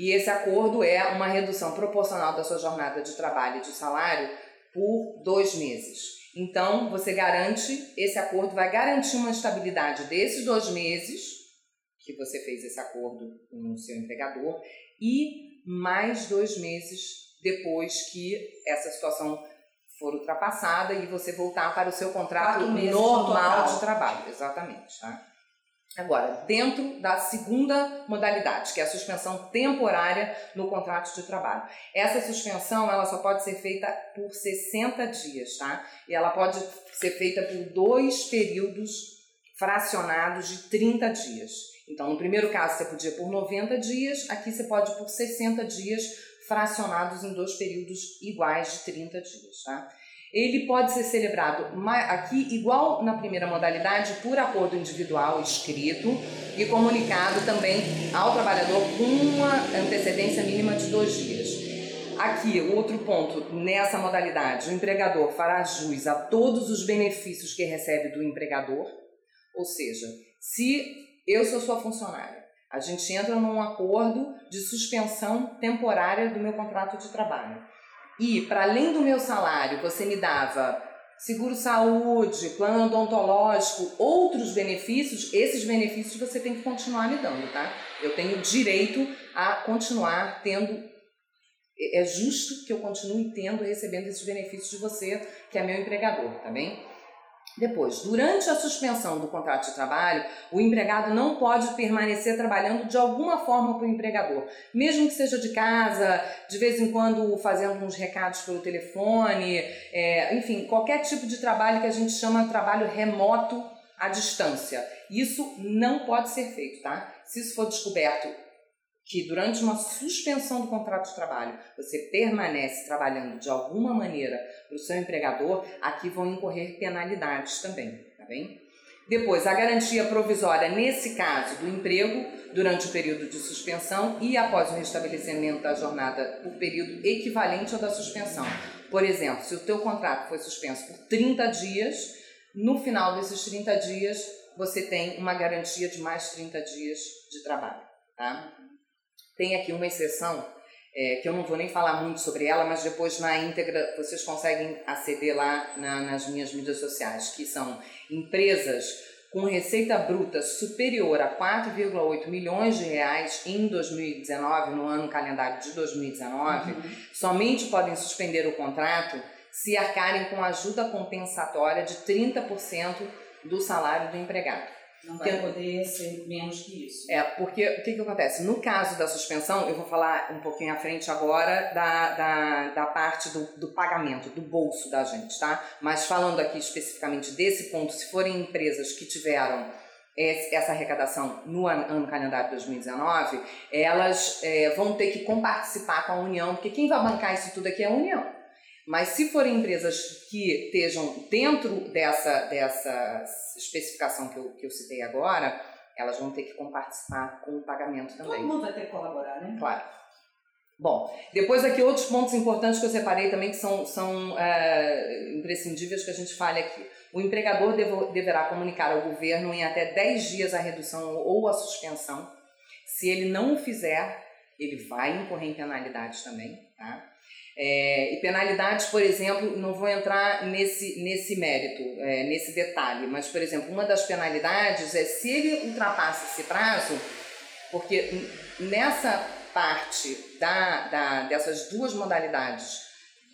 E 0.00 0.12
esse 0.12 0.30
acordo 0.30 0.82
é 0.82 1.08
uma 1.08 1.26
redução 1.26 1.74
proporcional 1.74 2.34
da 2.34 2.42
sua 2.42 2.56
jornada 2.56 3.02
de 3.02 3.14
trabalho 3.16 3.58
e 3.58 3.60
de 3.60 3.72
salário 3.72 4.30
por 4.72 5.22
dois 5.22 5.56
meses. 5.56 5.98
Então, 6.34 6.88
você 6.88 7.12
garante, 7.12 7.92
esse 7.98 8.18
acordo 8.18 8.54
vai 8.54 8.72
garantir 8.72 9.16
uma 9.16 9.30
estabilidade 9.30 10.04
desses 10.04 10.46
dois 10.46 10.70
meses 10.70 11.20
que 11.98 12.16
você 12.16 12.42
fez 12.46 12.64
esse 12.64 12.80
acordo 12.80 13.26
com 13.50 13.74
o 13.74 13.76
seu 13.76 13.94
empregador 13.94 14.58
e 14.98 15.60
mais 15.66 16.30
dois 16.30 16.56
meses 16.56 17.36
depois 17.42 18.10
que 18.10 18.38
essa 18.66 18.90
situação 18.92 19.38
for 19.98 20.14
ultrapassada 20.14 20.94
e 20.94 21.08
você 21.08 21.32
voltar 21.32 21.74
para 21.74 21.90
o 21.90 21.92
seu 21.92 22.10
contrato 22.10 22.64
normal 22.64 23.66
de 23.74 23.80
trabalho. 23.80 24.30
Exatamente. 24.30 24.98
Tá? 24.98 25.29
Agora, 25.96 26.44
dentro 26.46 27.00
da 27.00 27.18
segunda 27.18 28.04
modalidade, 28.06 28.72
que 28.72 28.80
é 28.80 28.84
a 28.84 28.90
suspensão 28.90 29.50
temporária 29.50 30.36
no 30.54 30.68
contrato 30.70 31.14
de 31.14 31.24
trabalho. 31.24 31.68
Essa 31.94 32.24
suspensão 32.26 32.90
ela 32.90 33.04
só 33.04 33.18
pode 33.18 33.42
ser 33.42 33.56
feita 33.56 33.88
por 34.14 34.32
60 34.32 35.06
dias, 35.08 35.56
tá? 35.58 35.84
E 36.08 36.14
ela 36.14 36.30
pode 36.30 36.58
ser 36.92 37.10
feita 37.18 37.42
por 37.42 37.74
dois 37.74 38.24
períodos 38.24 39.18
fracionados 39.58 40.48
de 40.48 40.68
30 40.70 41.08
dias. 41.10 41.50
Então, 41.88 42.08
no 42.08 42.16
primeiro 42.16 42.50
caso, 42.50 42.78
você 42.78 42.84
podia 42.84 43.10
por 43.12 43.28
90 43.28 43.76
dias, 43.78 44.30
aqui 44.30 44.52
você 44.52 44.64
pode 44.64 44.96
por 44.96 45.08
60 45.08 45.64
dias, 45.64 46.02
fracionados 46.46 47.24
em 47.24 47.34
dois 47.34 47.54
períodos 47.54 48.22
iguais 48.22 48.72
de 48.72 48.92
30 48.92 49.20
dias. 49.20 49.62
Tá? 49.64 49.88
Ele 50.32 50.64
pode 50.66 50.92
ser 50.92 51.02
celebrado 51.02 51.66
aqui, 51.88 52.54
igual 52.54 53.02
na 53.02 53.18
primeira 53.18 53.48
modalidade, 53.48 54.14
por 54.22 54.38
acordo 54.38 54.76
individual 54.76 55.40
escrito 55.40 56.08
e 56.56 56.64
comunicado 56.66 57.44
também 57.44 57.82
ao 58.14 58.32
trabalhador 58.32 58.80
com 58.96 59.04
uma 59.04 59.56
antecedência 59.76 60.44
mínima 60.44 60.76
de 60.76 60.86
dois 60.86 61.14
dias. 61.14 61.48
Aqui, 62.16 62.60
outro 62.60 62.98
ponto, 62.98 63.52
nessa 63.54 63.98
modalidade, 63.98 64.70
o 64.70 64.72
empregador 64.72 65.32
fará 65.32 65.64
jus 65.64 66.06
a 66.06 66.14
todos 66.14 66.70
os 66.70 66.86
benefícios 66.86 67.54
que 67.54 67.64
recebe 67.64 68.10
do 68.10 68.22
empregador, 68.22 68.86
ou 69.56 69.64
seja, 69.64 70.06
se 70.38 70.96
eu 71.26 71.44
sou 71.44 71.60
sua 71.60 71.80
funcionária, 71.80 72.44
a 72.70 72.78
gente 72.78 73.12
entra 73.12 73.34
num 73.34 73.60
acordo 73.60 74.32
de 74.48 74.60
suspensão 74.60 75.58
temporária 75.60 76.30
do 76.30 76.38
meu 76.38 76.52
contrato 76.52 76.96
de 76.98 77.08
trabalho 77.08 77.60
e, 78.20 78.42
para 78.42 78.64
além 78.64 78.92
do 78.92 79.00
meu 79.00 79.18
salário, 79.18 79.80
você 79.80 80.04
me 80.04 80.16
dava 80.16 80.80
seguro-saúde, 81.18 82.50
plano 82.50 82.84
odontológico, 82.84 83.94
outros 83.98 84.52
benefícios, 84.52 85.32
esses 85.32 85.64
benefícios 85.64 86.20
você 86.20 86.38
tem 86.38 86.54
que 86.54 86.62
continuar 86.62 87.08
me 87.08 87.16
dando, 87.16 87.50
tá? 87.50 87.72
Eu 88.02 88.14
tenho 88.14 88.38
direito 88.42 89.06
a 89.34 89.56
continuar 89.56 90.42
tendo. 90.42 90.88
É 91.94 92.04
justo 92.04 92.66
que 92.66 92.72
eu 92.74 92.78
continue 92.80 93.32
tendo, 93.32 93.64
recebendo 93.64 94.06
esses 94.06 94.24
benefícios 94.26 94.70
de 94.70 94.76
você, 94.76 95.26
que 95.50 95.58
é 95.58 95.62
meu 95.62 95.80
empregador, 95.80 96.30
tá 96.42 96.50
bem? 96.50 96.89
Depois, 97.58 98.00
durante 98.02 98.48
a 98.48 98.54
suspensão 98.54 99.18
do 99.18 99.26
contrato 99.28 99.66
de 99.66 99.74
trabalho, 99.74 100.24
o 100.50 100.60
empregado 100.60 101.12
não 101.12 101.36
pode 101.36 101.74
permanecer 101.74 102.36
trabalhando 102.36 102.86
de 102.86 102.96
alguma 102.96 103.44
forma 103.44 103.76
para 103.76 103.86
o 103.86 103.90
empregador, 103.90 104.44
mesmo 104.72 105.08
que 105.08 105.14
seja 105.14 105.38
de 105.38 105.50
casa, 105.50 106.24
de 106.48 106.58
vez 106.58 106.80
em 106.80 106.90
quando 106.90 107.36
fazendo 107.38 107.84
uns 107.84 107.96
recados 107.96 108.42
pelo 108.42 108.60
telefone, 108.60 109.58
é, 109.58 110.34
enfim, 110.36 110.66
qualquer 110.66 111.02
tipo 111.02 111.26
de 111.26 111.38
trabalho 111.38 111.80
que 111.80 111.86
a 111.86 111.92
gente 111.92 112.12
chama 112.12 112.44
de 112.44 112.50
trabalho 112.50 112.88
remoto 112.88 113.62
à 113.98 114.08
distância. 114.08 114.86
Isso 115.10 115.56
não 115.58 116.00
pode 116.00 116.30
ser 116.30 116.54
feito, 116.54 116.82
tá? 116.82 117.12
Se 117.24 117.40
isso 117.40 117.54
for 117.54 117.66
descoberto 117.66 118.28
que 119.10 119.26
durante 119.26 119.60
uma 119.64 119.74
suspensão 119.74 120.60
do 120.60 120.68
contrato 120.68 121.08
de 121.08 121.16
trabalho 121.16 121.58
você 121.76 121.98
permanece 122.12 122.86
trabalhando 122.86 123.40
de 123.40 123.50
alguma 123.50 123.92
maneira 123.92 124.38
para 124.68 124.76
o 124.76 124.78
seu 124.78 124.96
empregador, 124.96 125.66
aqui 125.82 126.08
vão 126.08 126.32
incorrer 126.32 126.78
penalidades 126.78 127.60
também, 127.60 128.06
tá 128.16 128.24
bem? 128.24 128.62
Depois, 129.08 129.44
a 129.48 129.54
garantia 129.54 130.04
provisória, 130.04 130.68
nesse 130.68 131.16
caso, 131.16 131.56
do 131.56 131.68
emprego 131.68 132.24
durante 132.54 132.86
o 132.86 132.92
período 132.92 133.28
de 133.28 133.38
suspensão 133.38 134.16
e 134.20 134.36
após 134.36 134.70
o 134.70 134.76
restabelecimento 134.76 135.62
da 135.62 135.74
jornada 135.74 136.38
por 136.44 136.52
período 136.52 137.04
equivalente 137.04 137.74
ao 137.74 137.80
da 137.80 137.90
suspensão. 137.90 138.46
Por 138.88 139.02
exemplo, 139.02 139.44
se 139.44 139.56
o 139.56 139.60
teu 139.60 139.80
contrato 139.80 140.28
foi 140.28 140.38
suspenso 140.38 140.86
por 140.86 140.96
30 141.08 141.46
dias, 141.46 142.14
no 142.54 142.80
final 142.80 143.16
desses 143.16 143.44
30 143.44 143.74
dias 143.74 144.24
você 144.56 144.82
tem 144.82 145.18
uma 145.18 145.34
garantia 145.34 145.88
de 145.88 146.00
mais 146.00 146.30
30 146.30 146.60
dias 146.62 147.00
de 147.32 147.42
trabalho, 147.42 147.82
tá? 148.16 148.59
Tem 149.40 149.56
aqui 149.56 149.72
uma 149.72 149.86
exceção, 149.86 150.46
é, 150.94 151.20
que 151.22 151.26
eu 151.26 151.32
não 151.32 151.44
vou 151.44 151.56
nem 151.56 151.66
falar 151.66 152.02
muito 152.02 152.20
sobre 152.20 152.44
ela, 152.44 152.62
mas 152.66 152.82
depois 152.82 153.18
na 153.20 153.38
íntegra 153.38 153.94
vocês 153.96 154.22
conseguem 154.22 154.76
aceder 154.86 155.34
lá 155.34 155.78
na, 155.78 156.02
nas 156.02 156.28
minhas 156.28 156.52
mídias 156.52 156.78
sociais, 156.78 157.30
que 157.30 157.46
são 157.46 157.80
empresas 158.10 158.84
com 159.32 159.46
receita 159.46 159.96
bruta 159.96 160.42
superior 160.42 161.22
a 161.22 161.38
4,8 161.38 162.26
milhões 162.26 162.76
de 162.76 162.84
reais 162.84 163.40
em 163.46 163.66
2019, 163.66 164.72
no 164.74 164.86
ano 164.86 165.08
calendário 165.08 165.58
de 165.62 165.72
2019, 165.72 166.72
uhum. 166.72 166.82
somente 167.14 167.68
podem 167.68 167.96
suspender 167.96 168.46
o 168.46 168.56
contrato 168.56 169.18
se 169.50 169.74
arcarem 169.74 170.26
com 170.26 170.44
ajuda 170.44 170.90
compensatória 170.90 171.82
de 171.82 171.94
30% 171.94 172.94
do 173.46 173.58
salário 173.58 174.10
do 174.10 174.18
empregado. 174.18 174.79
Não 175.04 175.16
vai 175.16 175.40
poder 175.40 175.84
ser 175.84 176.26
menos 176.28 176.60
que 176.60 176.86
isso. 176.86 177.10
É, 177.10 177.22
porque 177.22 177.66
o 177.66 177.82
que, 177.82 177.94
que 177.94 178.00
acontece? 178.00 178.42
No 178.42 178.60
caso 178.60 178.98
da 178.98 179.08
suspensão, 179.08 179.68
eu 179.68 179.74
vou 179.74 179.86
falar 179.86 180.30
um 180.32 180.40
pouquinho 180.40 180.74
à 180.74 180.76
frente 180.76 181.10
agora 181.10 181.72
da, 181.72 182.10
da, 182.10 182.68
da 182.70 182.86
parte 182.86 183.30
do, 183.30 183.44
do 183.58 183.68
pagamento, 183.68 184.28
do 184.28 184.42
bolso 184.42 184.90
da 184.90 185.02
gente, 185.04 185.38
tá? 185.38 185.64
Mas 185.80 186.04
falando 186.04 186.40
aqui 186.40 186.58
especificamente 186.58 187.32
desse 187.32 187.70
ponto, 187.70 187.92
se 187.92 188.10
forem 188.10 188.40
empresas 188.40 188.92
que 188.92 189.06
tiveram 189.06 189.72
essa 190.16 190.72
arrecadação 190.72 191.42
no 191.46 191.66
ano 191.66 192.06
calendário 192.06 192.50
2019, 192.50 193.40
elas 193.72 194.40
é, 194.42 194.70
vão 194.70 194.94
ter 194.94 195.12
que 195.12 195.20
comparticipar 195.20 196.06
com 196.06 196.12
a 196.12 196.20
União, 196.20 196.54
porque 196.54 196.70
quem 196.70 196.88
vai 196.88 197.02
bancar 197.02 197.32
isso 197.32 197.54
tudo 197.54 197.68
aqui 197.68 197.82
é 197.82 197.86
a 197.86 197.90
União. 197.90 198.39
Mas 198.86 199.08
se 199.08 199.28
forem 199.30 199.56
empresas 199.56 200.26
que 200.30 200.66
estejam 200.66 201.26
dentro 201.30 201.88
dessa, 201.90 202.46
dessa 202.46 203.24
especificação 203.56 204.28
que 204.28 204.38
eu, 204.38 204.50
que 204.54 204.66
eu 204.66 204.70
citei 204.70 205.02
agora, 205.02 205.60
elas 205.96 206.18
vão 206.18 206.30
ter 206.30 206.44
que 206.44 206.54
compartilhar 206.54 207.42
com 207.44 207.58
o 207.58 207.62
pagamento 207.62 208.16
também. 208.16 208.40
Todo 208.40 208.46
mundo 208.46 208.62
vai 208.62 208.72
ter 208.72 208.86
que 208.86 208.90
colaborar, 208.90 209.40
né? 209.40 209.56
Claro. 209.58 209.82
Bom, 210.78 211.14
depois 211.34 211.62
aqui 211.62 211.82
outros 211.82 212.06
pontos 212.06 212.32
importantes 212.32 212.80
que 212.80 212.86
eu 212.86 212.90
separei 212.90 213.30
também 213.30 213.50
que 213.50 213.56
são, 213.56 213.84
são 213.84 214.38
é, 214.38 215.34
imprescindíveis 215.34 216.04
que 216.04 216.10
a 216.10 216.14
gente 216.14 216.34
fale 216.34 216.60
aqui. 216.60 216.86
O 217.12 217.20
empregador 217.20 217.74
devo, 217.76 218.10
deverá 218.12 218.44
comunicar 218.44 218.92
ao 218.92 219.02
governo 219.02 219.52
em 219.52 219.62
até 219.62 219.92
10 219.92 220.30
dias 220.30 220.54
a 220.54 220.58
redução 220.58 221.16
ou 221.18 221.46
a 221.48 221.52
suspensão. 221.52 222.32
Se 222.86 223.10
ele 223.10 223.28
não 223.28 223.54
o 223.54 223.58
fizer, 223.58 224.26
ele 224.58 224.76
vai 224.88 225.20
incorrer 225.20 225.50
em 225.50 225.54
penalidades 225.54 226.22
também, 226.22 226.66
tá? 226.78 227.09
É, 227.62 228.14
e 228.14 228.16
penalidades, 228.22 228.86
por 228.86 229.02
exemplo, 229.02 229.54
não 229.54 229.74
vou 229.74 229.86
entrar 229.86 230.46
nesse, 230.46 230.98
nesse 231.02 231.36
mérito, 231.36 232.00
é, 232.00 232.24
nesse 232.24 232.54
detalhe, 232.54 233.06
mas, 233.06 233.28
por 233.28 233.42
exemplo, 233.42 233.70
uma 233.70 233.84
das 233.84 234.06
penalidades 234.06 234.94
é 234.94 235.04
se 235.04 235.30
ele 235.30 235.68
ultrapassa 235.68 236.24
esse 236.24 236.48
prazo, 236.48 236.98
porque 237.70 238.26
nessa 238.60 239.28
parte 239.52 240.38
da, 240.40 240.88
da, 240.88 241.22
dessas 241.24 241.68
duas 241.68 241.92
modalidades 241.92 242.80